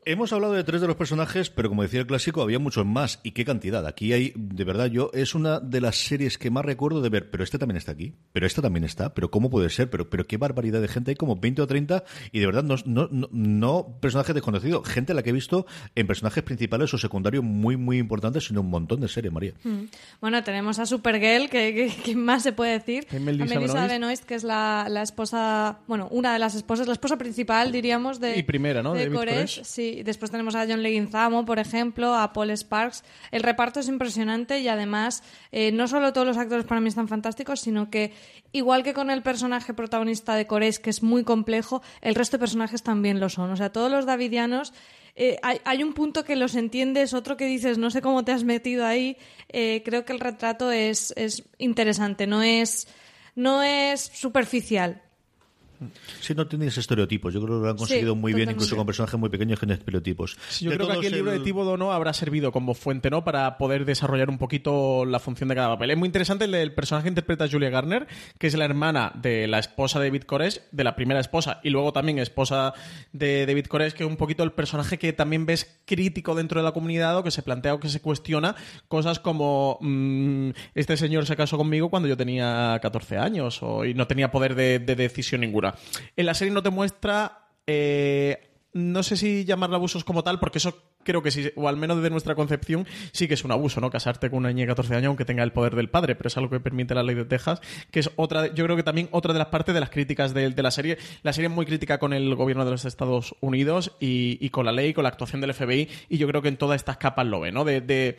Hemos 0.06 0.32
hablado 0.32 0.54
de 0.54 0.64
tres 0.64 0.80
de 0.80 0.88
los 0.88 0.96
personajes, 0.96 1.50
pero 1.50 1.68
como 1.68 1.84
decía 1.84 2.00
el 2.00 2.08
clásico, 2.08 2.42
había 2.42 2.58
muchos 2.58 2.86
más. 2.86 3.20
¿Y 3.22 3.32
qué 3.32 3.44
cantidad? 3.44 3.86
Aquí 3.86 4.14
hay, 4.14 4.32
de 4.36 4.64
verdad, 4.64 4.88
yo, 4.88 5.12
es 5.14 5.36
una 5.36 5.60
de 5.60 5.82
las 5.82 5.98
series 5.98 6.38
que 6.38 6.50
más 6.50 6.64
recuerdo 6.64 7.02
de 7.02 7.10
ver. 7.10 7.30
Pero 7.30 7.44
este 7.44 7.60
también 7.60 7.78
está 7.78 7.92
aquí. 7.92 8.14
Pero 8.32 8.48
este 8.48 8.62
también 8.62 8.86
está. 8.86 9.14
Pero 9.14 9.30
¿cómo 9.30 9.50
puede 9.50 9.70
ser? 9.70 9.90
Pero, 9.90 10.10
pero 10.10 10.26
qué 10.26 10.38
barbaridad 10.38 10.80
de 10.80 10.88
gente. 10.88 11.12
Hay 11.12 11.16
como 11.16 11.36
20 11.36 11.62
o 11.62 11.68
30 11.68 12.06
y 12.32 12.40
de 12.40 12.46
verdad 12.46 12.64
no, 12.64 12.76
no, 12.86 13.10
no, 13.12 13.98
personajes 14.00 14.34
desconocidos. 14.34 14.88
Gente 14.88 15.12
a 15.12 15.16
la 15.16 15.22
que 15.22 15.32
he 15.32 15.34
visto 15.34 15.66
en 15.96 16.08
personajes 16.08 16.44
principales 16.44 16.94
o 16.94 16.98
secundarios 16.98 17.44
muy, 17.44 17.76
muy 17.76 17.98
importantes, 17.98 18.46
sino 18.46 18.62
un 18.62 18.70
montón 18.70 19.02
de 19.02 19.10
series, 19.10 19.34
María. 19.34 19.54
Mm. 19.64 19.84
Bueno, 20.22 20.44
tenemos 20.44 20.80
a 20.80 20.86
Supergirl, 20.86 21.50
que, 21.50 21.94
que, 22.04 22.16
más 22.16 22.44
se 22.44 22.54
puede 22.54 22.72
decir? 22.72 23.06
A 23.12 23.20
Melissa 23.20 23.88
Benoist, 23.88 24.24
que 24.24 24.36
es 24.36 24.44
la, 24.44 24.88
la, 24.90 25.02
esposa, 25.02 25.80
bueno, 25.88 26.08
una 26.12 26.32
de 26.34 26.40
las 26.40 26.56
esposas, 26.56 26.88
la 26.88 26.94
esposa 26.94 27.18
principal, 27.18 27.72
diríamos, 27.72 28.20
de. 28.20 28.38
Y 28.38 28.44
primera, 28.44 28.82
¿no? 28.82 28.94
De, 28.94 29.10
de 29.10 29.48
Sí, 29.48 29.89
después 30.04 30.32
tenemos 30.32 30.56
a 30.56 30.66
John 30.68 30.84
Leguizamo, 30.84 31.46
por 31.46 31.60
ejemplo, 31.60 32.16
a 32.16 32.34
Paul 32.34 32.52
Sparks. 32.52 33.04
El 33.32 33.44
reparto 33.44 33.80
es 33.80 33.88
impresionante 33.88 34.60
y 34.60 34.68
además 34.68 35.24
eh, 35.52 35.72
no 35.72 35.88
solo 35.88 36.14
todos 36.14 36.28
los 36.28 36.38
actores 36.38 36.66
para 36.66 36.82
mí 36.82 36.90
están 36.90 37.08
fantásticos, 37.08 37.60
sino 37.60 37.90
que 37.90 38.14
igual 38.52 38.84
que 38.84 38.94
con 38.94 39.10
el 39.10 39.22
personaje 39.22 39.74
protagonista 39.74 40.36
de 40.36 40.48
Cores, 40.48 40.80
que 40.80 40.90
es 40.90 41.04
muy 41.04 41.24
complejo, 41.24 41.82
el 42.02 42.16
resto 42.16 42.38
de 42.38 42.42
personajes 42.42 42.84
también 42.84 43.20
lo 43.20 43.30
son. 43.30 43.52
O 43.52 43.58
sea, 43.58 43.72
todos 43.72 43.92
los 43.92 44.06
davidianos 44.06 44.74
eh, 45.16 45.38
hay, 45.42 45.84
un 45.84 45.94
punto 45.94 46.24
que 46.24 46.38
los 46.38 46.56
entiendes, 46.56 47.14
otro 47.14 47.36
que 47.36 47.46
dices, 47.46 47.78
no 47.78 47.90
sé 47.90 48.02
cómo 48.02 48.24
te 48.24 48.32
has 48.32 48.46
metido 48.46 48.86
ahí. 48.86 49.18
Eh, 49.50 49.82
creo 49.84 50.06
que 50.06 50.14
el 50.14 50.20
retrato 50.22 50.72
es, 50.72 51.14
es 51.18 51.44
interesante, 51.58 52.26
no 52.26 52.42
es, 52.42 52.88
no 53.36 53.62
es 53.62 54.00
superficial. 54.00 55.02
Sí, 56.20 56.36
no 56.36 56.48
tienes 56.48 56.78
estereotipos. 56.78 57.34
Yo 57.34 57.42
creo 57.42 57.60
que 57.60 57.64
lo 57.64 57.70
han 57.70 57.78
conseguido 57.78 58.16
muy 58.16 58.34
bien, 58.34 58.52
incluso 58.52 58.76
con 58.76 58.86
personajes 58.86 59.20
muy 59.20 59.30
pequeños 59.30 59.62
en 59.64 59.72
estereotipos. 59.72 60.38
yo 60.60 60.72
creo 60.72 60.88
que 60.88 60.94
aquí 60.94 61.08
el 61.08 61.14
libro 61.14 61.32
de 61.32 61.40
Thibodeau 61.40 61.78
no 61.78 61.94
habrá 61.94 62.14
servido 62.14 62.52
como 62.52 62.74
fuente 62.74 63.10
no 63.10 63.24
para 63.24 63.58
poder 63.58 63.86
desarrollar 63.86 64.30
un 64.30 64.38
poquito 64.38 65.06
la 65.06 65.20
función 65.20 65.50
de 65.50 65.56
cada 65.56 65.70
papel. 65.70 65.92
Es 65.92 65.98
muy 65.98 66.08
interesante 66.08 66.46
el, 66.46 66.74
personaje 66.74 67.06
que 67.06 67.10
interpreta 67.10 67.48
Julia 67.50 67.70
Garner, 67.70 68.08
que 68.38 68.48
es 68.48 68.58
la 68.58 68.66
hermana 68.66 69.12
de 69.16 69.48
la 69.48 69.60
esposa 69.60 70.00
de 70.00 70.08
David 70.08 70.24
Koresh, 70.24 70.62
de 70.72 70.84
la 70.84 70.96
primera 70.96 71.20
esposa, 71.20 71.60
y 71.64 71.70
luego 71.70 71.94
también 71.94 72.20
esposa 72.20 72.74
de 73.14 73.46
David 73.46 73.66
Koresh, 73.68 73.94
que 73.94 74.04
es 74.04 74.10
un 74.10 74.18
poquito 74.18 74.44
el 74.44 74.52
personaje 74.52 75.00
que 75.00 75.14
también 75.14 75.46
ves 75.46 75.80
crítico 75.86 76.36
dentro 76.36 76.60
de 76.60 76.66
la 76.66 76.74
comunidad 76.74 77.18
o 77.18 77.24
que 77.24 77.32
se 77.32 77.42
plantea 77.42 77.74
o 77.74 77.80
que 77.80 77.90
se 77.90 78.02
cuestiona 78.02 78.56
cosas 78.88 79.20
como 79.20 79.78
mm, 79.82 80.50
este 80.76 80.98
señor 80.98 81.26
se 81.26 81.36
casó 81.36 81.58
conmigo 81.58 81.90
cuando 81.90 82.08
yo 82.08 82.18
tenía 82.18 82.78
14 82.82 83.18
años 83.18 83.64
o, 83.64 83.86
y 83.86 83.94
no 83.94 84.08
tenía 84.08 84.32
poder 84.32 84.56
de 84.56 84.80
decisión 84.80 85.42
ninguna. 85.42 85.69
En 86.16 86.26
la 86.26 86.34
serie 86.34 86.54
no 86.54 86.64
te 86.64 86.70
muestra. 86.70 87.48
Eh, 87.68 88.50
no 88.74 89.04
sé 89.04 89.18
si 89.18 89.46
llamarlo 89.46 89.76
abusos 89.76 90.04
como 90.04 90.24
tal, 90.24 90.40
porque 90.40 90.60
eso 90.60 90.76
creo 91.04 91.24
que 91.24 91.32
sí, 91.32 91.50
o 91.56 91.68
al 91.68 91.78
menos 91.78 91.98
desde 91.98 92.10
nuestra 92.10 92.36
concepción, 92.36 92.86
sí 93.14 93.28
que 93.28 93.34
es 93.34 93.44
un 93.44 93.52
abuso, 93.52 93.82
¿no? 93.82 93.90
Casarte 93.90 94.30
con 94.30 94.40
una 94.40 94.50
niña 94.50 94.64
de 94.64 94.68
14 94.68 94.96
años 94.96 95.08
aunque 95.08 95.26
tenga 95.26 95.44
el 95.44 95.52
poder 95.52 95.76
del 95.76 95.90
padre, 95.90 96.16
pero 96.16 96.28
es 96.28 96.38
algo 96.38 96.50
que 96.50 96.60
permite 96.60 96.94
la 96.94 97.04
ley 97.04 97.16
de 97.16 97.26
Texas, 97.26 97.62
que 97.90 98.02
es 98.02 98.12
otra, 98.16 98.54
yo 98.54 98.64
creo 98.66 98.76
que 98.76 98.84
también 98.84 99.10
otra 99.12 99.34
de 99.34 99.40
las 99.40 99.48
partes 99.48 99.74
de 99.74 99.82
las 99.82 99.90
críticas 99.90 100.34
de, 100.34 100.54
la 100.62 100.72
serie. 100.72 100.98
La 101.24 101.34
serie 101.34 101.48
es 101.48 101.56
muy 101.56 101.66
crítica 101.66 101.98
con 101.98 102.14
el 102.14 102.36
gobierno 102.36 102.66
de 102.66 102.72
los 102.72 102.86
Estados 102.86 103.36
Unidos 103.40 103.94
y, 104.00 104.50
con 104.50 104.66
la 104.66 104.72
ley, 104.72 104.94
con 104.94 105.04
la 105.04 105.10
actuación 105.10 105.42
del 105.42 105.54
FBI, 105.54 105.90
y 106.10 106.18
yo 106.18 106.28
creo 106.28 106.42
que 106.42 106.50
en 106.50 106.58
todas 106.58 106.76
estas 106.76 106.98
capas 106.98 107.26
lo 107.26 107.40
ve, 107.40 107.52
¿no? 107.52 107.64
de 107.64 108.18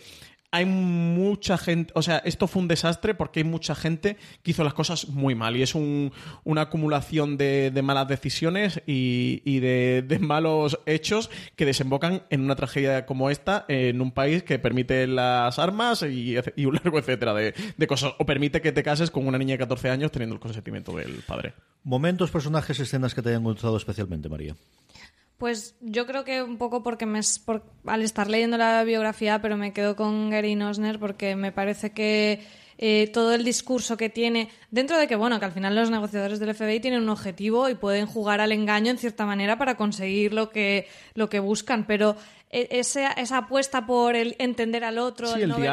hay 0.53 0.65
mucha 0.65 1.57
gente, 1.59 1.93
o 1.95 2.03
sea, 2.03 2.19
esto 2.19 2.49
fue 2.49 2.63
un 2.63 2.69
desastre 2.69 3.15
porque 3.15 3.41
hay 3.41 3.45
mucha 3.45 3.75
gente 3.75 4.17
que 4.43 4.51
hizo 4.51 4.65
las 4.65 4.75
cosas 4.75 5.09
muy 5.09 5.35
mal 5.35 5.57
y 5.57 5.63
es 5.63 5.75
una 5.75 6.61
acumulación 6.61 7.37
de, 7.37 7.79
malas 7.85 8.09
decisiones 8.09 8.83
y, 8.87 9.61
de, 9.61 10.19
malos 10.21 10.81
hechos 10.87 11.31
que 11.57 11.65
desembocan 11.65 12.25
en 12.31 12.41
una 12.41 12.57
tragedia 12.57 13.07
como 13.07 13.31
esta 13.31 13.65
en 13.69 14.01
un 14.01 14.11
país 14.11 14.43
que 14.43 14.59
permite 14.59 15.07
las 15.07 15.59
armas 15.59 16.03
y, 16.03 16.37
un 16.67 16.75
largo 16.75 16.99
etcétera 16.99 17.33
de, 17.35 17.55
de, 17.77 17.87
cosas 17.87 18.15
o 18.19 18.27
permite 18.27 18.61
que 18.61 18.73
te 18.73 18.83
cases 18.83 19.11
con 19.11 19.27
una 19.27 19.39
niña 19.39 19.55
de 19.55 19.59
14 19.59 19.91
años 19.91 20.11
teniendo 20.11 20.35
el 20.35 20.41
consentimiento 20.41 20.97
del 20.97 21.23
padre. 21.27 21.55
Momentos, 21.85 22.31
personajes, 22.31 22.79
escenas 22.81 23.15
que 23.15 23.23
te 23.23 23.31
hayan 23.31 23.43
gustado 23.43 23.77
especialmente, 23.77 24.29
María. 24.29 24.55
Pues 25.41 25.75
yo 25.81 26.07
creo 26.07 26.23
que 26.23 26.43
un 26.43 26.59
poco 26.59 26.83
porque 26.83 27.07
me, 27.07 27.23
por, 27.47 27.65
al 27.87 28.03
estar 28.03 28.29
leyendo 28.29 28.59
la 28.59 28.85
biografía, 28.85 29.41
pero 29.41 29.57
me 29.57 29.73
quedo 29.73 29.97
con 29.97 30.29
Gary 30.29 30.55
Nosner 30.55 30.99
porque 30.99 31.35
me 31.35 31.51
parece 31.51 31.93
que 31.93 32.45
eh, 32.77 33.11
todo 33.11 33.33
el 33.33 33.43
discurso 33.43 33.97
que 33.97 34.11
tiene, 34.11 34.51
dentro 34.71 34.99
de 34.99 35.09
que, 35.09 35.17
bueno, 35.17 35.41
que 35.41 35.47
al 35.47 35.53
final 35.53 35.75
los 35.75 35.91
negociadores 35.91 36.41
del 36.41 36.55
FBI 36.55 36.81
tienen 36.81 37.01
un 37.01 37.09
objetivo 37.09 37.71
y 37.71 37.75
pueden 37.75 38.05
jugar 38.05 38.43
al 38.43 38.53
engaño 38.53 38.91
en 38.91 38.99
cierta 38.99 39.25
manera 39.25 39.57
para 39.57 39.79
conseguir 39.79 40.35
lo 40.35 40.51
que, 40.51 40.87
lo 41.15 41.31
que 41.31 41.41
buscan, 41.41 41.87
pero 41.87 42.17
esa, 42.51 43.13
esa 43.13 43.39
apuesta 43.39 43.87
por 43.87 44.17
el 44.17 44.35
entender 44.39 44.83
al 44.83 44.99
otro, 44.99 45.35
el, 45.37 45.49
no 45.49 45.59
ver 45.59 45.71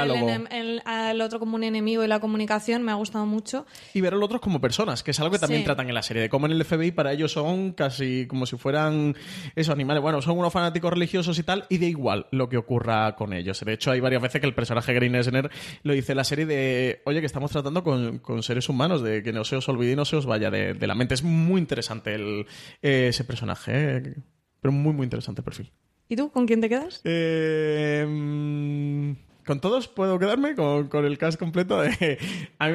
al 0.85 1.21
otro 1.21 1.39
como 1.39 1.55
un 1.55 1.63
enemigo 1.63 2.03
y 2.03 2.07
la 2.07 2.19
comunicación 2.19 2.83
me 2.83 2.91
ha 2.91 2.95
gustado 2.95 3.25
mucho. 3.25 3.65
Y 3.93 4.01
ver 4.01 4.13
al 4.13 4.21
otro 4.21 4.39
como 4.39 4.61
personas, 4.61 5.01
que 5.01 5.11
es 5.11 5.19
algo 5.19 5.31
que 5.31 5.39
también 5.39 5.63
tratan 5.63 5.87
en 5.87 5.95
la 5.95 6.03
serie, 6.03 6.21
de 6.21 6.29
cómo 6.29 6.45
en 6.45 6.51
el 6.51 6.63
FBI 6.63 6.91
para 6.91 7.13
ellos 7.13 7.31
son 7.31 7.71
casi 7.73 8.27
como 8.27 8.45
si 8.45 8.57
fueran 8.57 9.15
esos 9.55 9.73
animales. 9.73 10.03
Bueno, 10.03 10.21
son 10.21 10.37
unos 10.37 10.53
fanáticos 10.53 10.93
religiosos 10.93 11.39
y 11.39 11.43
tal, 11.43 11.65
y 11.69 11.79
da 11.79 11.87
igual 11.87 12.27
lo 12.31 12.47
que 12.47 12.57
ocurra 12.57 13.15
con 13.15 13.33
ellos. 13.33 13.59
De 13.65 13.73
hecho, 13.73 13.91
hay 13.91 13.99
varias 13.99 14.21
veces 14.21 14.39
que 14.39 14.47
el 14.47 14.53
personaje 14.53 14.93
Green 14.93 15.15
Esner 15.15 15.49
lo 15.81 15.93
dice 15.93 16.11
en 16.11 16.17
la 16.17 16.23
serie 16.23 16.45
de, 16.45 17.01
oye, 17.05 17.21
que 17.21 17.25
estamos 17.25 17.51
tratando 17.51 17.83
con, 17.83 18.43
seres 18.43 18.69
humanos, 18.69 19.01
de 19.01 19.23
que 19.23 19.33
no 19.33 19.43
se 19.43 19.55
os 19.55 19.67
olvide 19.67 19.93
y 19.93 19.95
no 19.95 20.05
se 20.05 20.15
os 20.15 20.27
vaya 20.27 20.51
de, 20.51 20.87
la 20.87 20.95
mente. 20.95 21.15
Es 21.15 21.23
muy 21.23 21.59
interesante 21.59 22.13
el, 22.13 22.45
ese 22.81 23.23
personaje, 23.23 23.71
¿eh? 23.97 24.15
pero 24.61 24.71
muy, 24.71 24.93
muy 24.93 25.05
interesante 25.05 25.41
el 25.41 25.45
perfil. 25.45 25.71
¿Y 26.09 26.15
tú 26.15 26.31
con 26.31 26.45
quién 26.45 26.61
te 26.61 26.69
quedas? 26.69 27.01
Eh, 27.03 28.05
con 29.47 29.61
todos 29.61 29.87
puedo 29.87 30.19
quedarme, 30.19 30.55
con, 30.55 31.05
el 31.05 31.17
cast 31.17 31.39
completo. 31.39 31.81
De, 31.81 32.19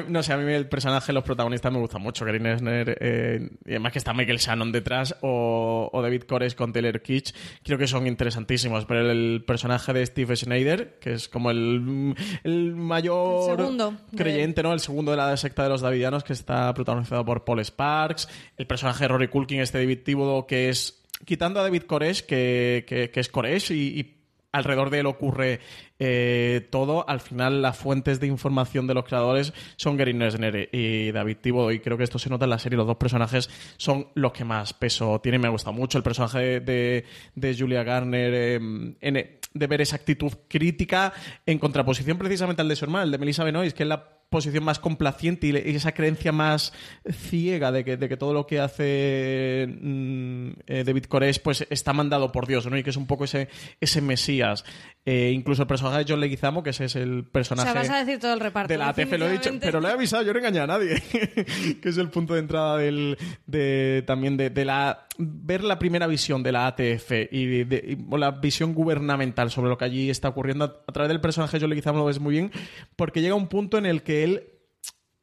no 0.09 0.23
sé, 0.23 0.33
a 0.33 0.37
mí 0.37 0.51
el 0.51 0.67
personaje, 0.67 1.13
los 1.13 1.23
protagonistas 1.23 1.71
me 1.71 1.77
gustan 1.77 2.01
mucho. 2.01 2.25
Gary 2.25 2.39
Nesner, 2.39 2.97
eh, 2.99 3.49
y 3.65 3.69
además 3.69 3.91
que 3.91 3.99
está 3.99 4.13
Michael 4.13 4.39
Shannon 4.39 4.71
detrás, 4.71 5.15
o, 5.21 5.89
David 6.01 6.23
Cores 6.23 6.55
con 6.55 6.73
Taylor 6.73 6.99
Kitsch, 7.01 7.33
creo 7.63 7.77
que 7.77 7.87
son 7.87 8.07
interesantísimos. 8.07 8.85
Pero 8.85 9.11
el, 9.11 9.43
personaje 9.45 9.93
de 9.93 10.05
Steve 10.05 10.35
Schneider, 10.35 10.97
que 10.99 11.13
es 11.13 11.29
como 11.29 11.51
el, 11.51 12.15
el 12.43 12.75
mayor 12.75 13.95
creyente, 14.17 14.63
¿no? 14.63 14.73
El 14.73 14.79
segundo 14.79 15.11
de 15.11 15.17
la 15.17 15.37
secta 15.37 15.63
de 15.63 15.69
los 15.69 15.81
Davidianos, 15.81 16.23
que 16.23 16.33
está 16.33 16.73
protagonizado 16.73 17.23
por 17.23 17.45
Paul 17.45 17.63
Sparks. 17.63 18.27
El 18.57 18.65
personaje 18.65 19.03
de 19.03 19.07
Rory 19.09 19.27
Culkin, 19.27 19.59
este 19.59 19.77
David 19.77 19.99
Thibodeau, 20.03 20.47
que 20.47 20.69
es 20.69 21.02
quitando 21.25 21.59
a 21.59 21.63
David 21.63 21.83
Koresh, 21.83 22.25
que, 22.25 22.85
que, 22.87 23.19
es 23.19 23.29
Koresh 23.29 23.71
y, 23.71 24.19
alrededor 24.51 24.91
de 24.91 24.99
él 24.99 25.07
ocurre 25.07 25.59
eh, 25.97 26.67
todo, 26.69 27.09
al 27.09 27.21
final 27.21 27.63
las 27.63 27.75
fuentes 27.75 28.19
de 28.19 28.27
información 28.27 28.85
de 28.85 28.93
los 28.93 29.03
creadores 29.03 29.51
son 29.77 29.97
Gary 29.97 30.13
Nesner 30.13 30.69
y 30.71 31.11
David 31.11 31.37
Thibodeau 31.41 31.71
y 31.71 31.79
creo 31.79 31.97
que 31.97 32.03
esto 32.03 32.19
se 32.19 32.29
nota 32.29 32.45
en 32.45 32.51
la 32.51 32.59
serie, 32.59 32.77
los 32.77 32.85
dos 32.85 32.97
personajes 32.97 33.49
son 33.77 34.09
los 34.13 34.31
que 34.31 34.45
más 34.45 34.73
peso 34.73 35.19
tienen, 35.21 35.41
me 35.41 35.47
ha 35.47 35.49
gustado 35.51 35.73
mucho 35.73 35.97
el 35.97 36.03
personaje 36.03 36.59
de, 36.59 37.03
de 37.33 37.57
Julia 37.57 37.83
Garner 37.83 38.33
em, 38.33 38.95
de 39.01 39.67
ver 39.67 39.81
esa 39.81 39.95
actitud 39.95 40.31
crítica 40.47 41.13
en 41.47 41.57
contraposición 41.57 42.19
precisamente 42.19 42.61
al 42.61 42.69
de 42.69 42.75
su 42.75 42.85
hermana, 42.85 43.05
el 43.05 43.11
de 43.11 43.17
Melissa 43.17 43.43
Benoist, 43.43 43.75
que 43.75 43.83
es 43.83 43.89
la 43.89 44.22
posición 44.33 44.63
más 44.63 44.79
complaciente 44.79 45.47
y, 45.47 45.75
esa 45.75 45.91
creencia 45.91 46.31
más 46.31 46.73
ciega 47.07 47.71
de 47.71 47.85
que, 47.85 47.97
de 47.97 48.09
que 48.09 48.17
todo 48.17 48.33
lo 48.33 48.47
que 48.47 48.59
hace 48.59 49.67
mm, 49.79 50.49
eh, 50.65 50.83
David 50.83 51.05
Koresh 51.05 51.39
pues 51.39 51.67
está 51.69 51.93
mandado 51.93 52.31
por 52.31 52.47
Dios, 52.47 52.65
¿no? 52.65 52.75
Y 52.75 52.83
que 52.83 52.89
es 52.89 52.97
un 52.97 53.05
poco 53.05 53.25
ese, 53.25 53.47
ese 53.79 54.01
mesías. 54.01 54.65
Eh, 55.05 55.31
incluso 55.35 55.61
el 55.61 55.67
personaje 55.67 55.99
de 55.99 56.05
John 56.07 56.19
Leguizamo, 56.19 56.63
que 56.63 56.71
ese 56.71 56.85
es 56.85 56.95
el 56.95 57.25
personaje... 57.25 57.69
O 57.69 57.73
sea, 57.73 57.81
vas 57.81 57.89
a 57.91 58.03
decir 58.03 58.19
todo 58.19 58.33
el 58.33 58.39
reparto. 58.39 58.73
De 58.73 58.77
la 58.79 58.89
ATF, 58.89 59.11
lo 59.19 59.27
he 59.27 59.33
dicho, 59.33 59.51
pero 59.61 59.79
lo 59.79 59.87
he 59.89 59.91
avisado, 59.91 60.23
yo 60.23 60.33
no 60.33 60.39
engañé 60.39 60.61
a 60.61 60.67
nadie. 60.67 60.95
que 61.81 61.89
es 61.89 61.97
el 61.97 62.09
punto 62.09 62.33
de 62.33 62.39
entrada 62.39 62.77
del, 62.77 63.17
de, 63.45 64.03
también 64.07 64.35
de, 64.35 64.49
de, 64.49 64.65
la... 64.65 65.05
Ver 65.17 65.63
la 65.63 65.77
primera 65.77 66.07
visión 66.07 66.41
de 66.41 66.51
la 66.51 66.65
ATF 66.67 67.11
y, 67.31 67.63
de, 67.63 67.97
la 68.11 68.31
visión 68.31 68.73
gubernamental 68.73 69.51
sobre 69.51 69.69
lo 69.69 69.77
que 69.77 69.85
allí 69.85 70.09
está 70.09 70.29
ocurriendo 70.29 70.83
a, 70.87 70.91
través 70.91 71.09
del 71.09 71.21
personaje 71.21 71.57
de 71.57 71.61
John 71.61 71.69
Leguizamo 71.69 71.99
lo 71.99 72.05
ves 72.05 72.19
muy 72.19 72.33
bien, 72.33 72.51
porque 72.95 73.21
llega 73.21 73.35
un 73.35 73.47
punto 73.47 73.77
en 73.77 73.85
el 73.85 74.01
que 74.01 74.23
él 74.23 74.52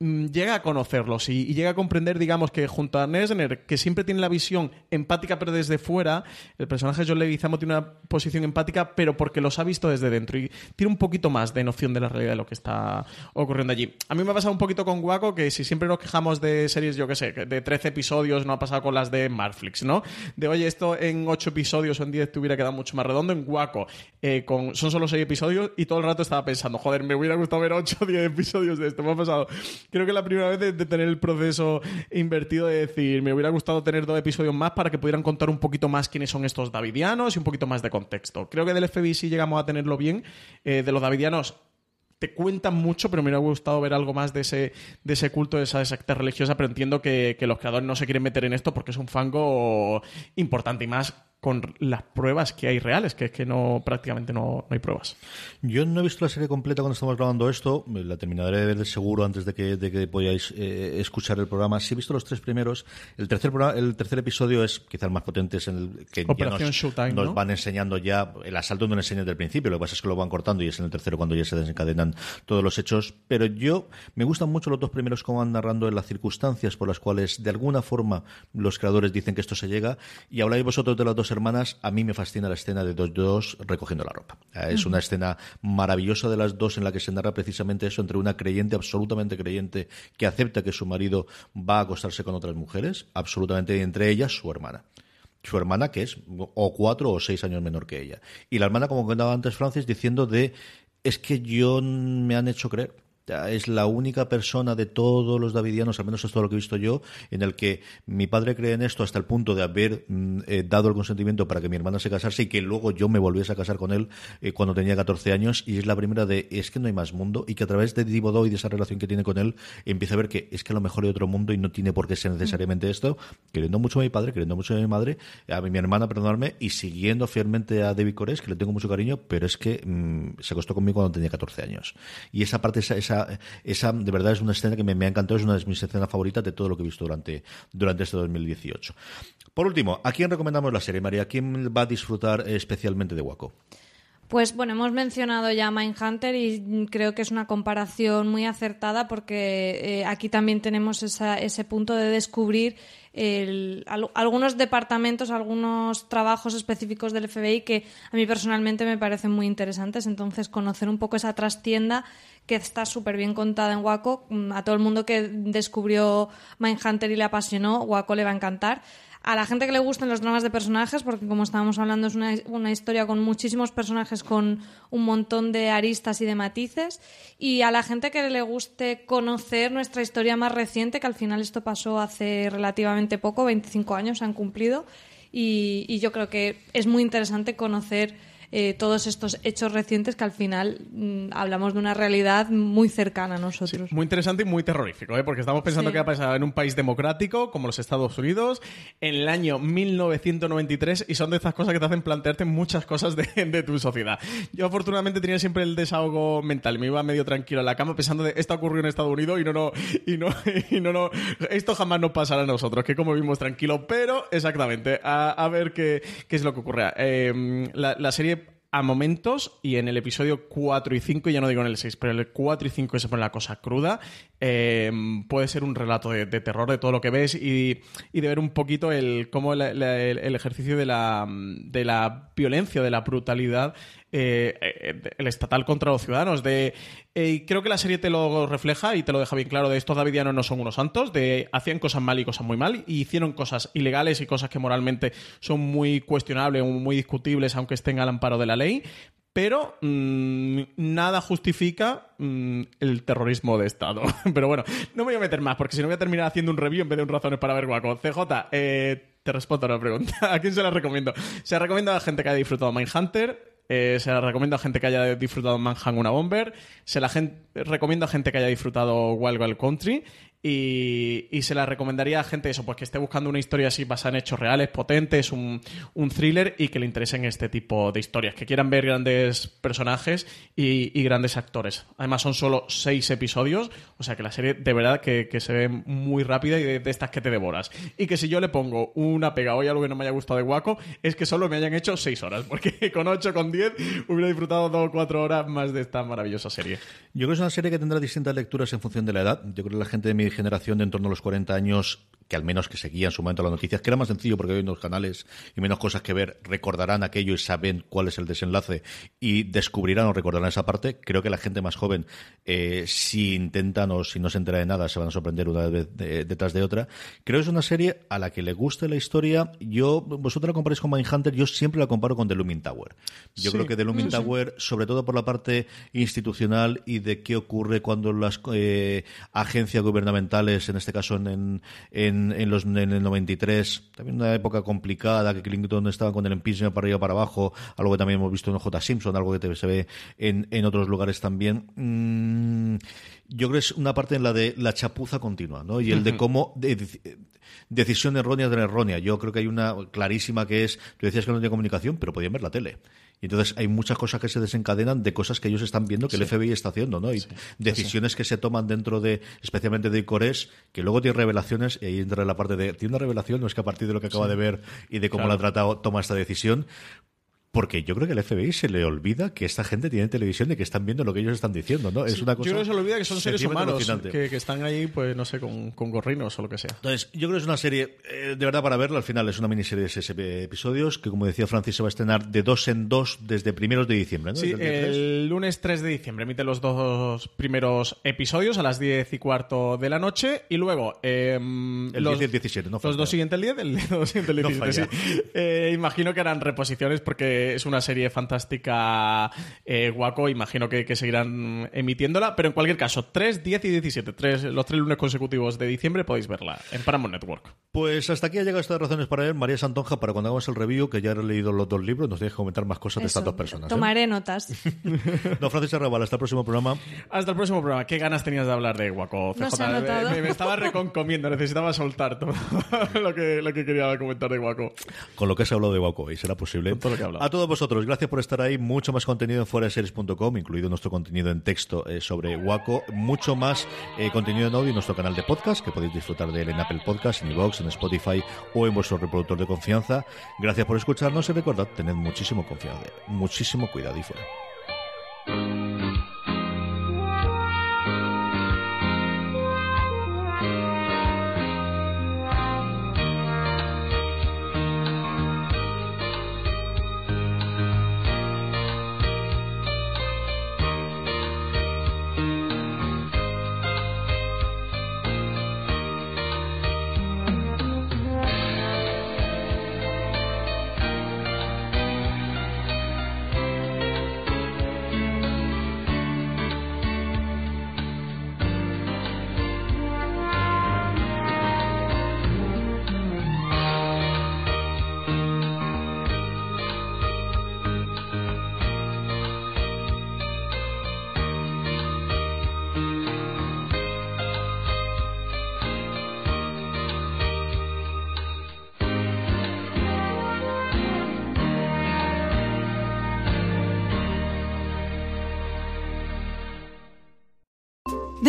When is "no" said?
18.46-18.54, 19.82-20.02, 47.86-47.96, 53.46-53.82, 54.32-54.66, 55.86-56.00, 68.86-68.94, 116.80-116.86, 121.58-121.70, 209.44-209.52, 209.52-209.72, 210.16-210.28, 210.80-210.92, 210.92-211.10, 221.40-221.48, 240.34-240.42, 254.96-255.04, 255.82-255.86, 289.88-289.96, 314.20-314.30, 345.64-345.80, 351.30-351.38, 357.00-357.12, 363.40-363.46, 371.90-372.06, 375.16-375.24, 384.32-384.38, 392.70-392.80, 415.40-415.50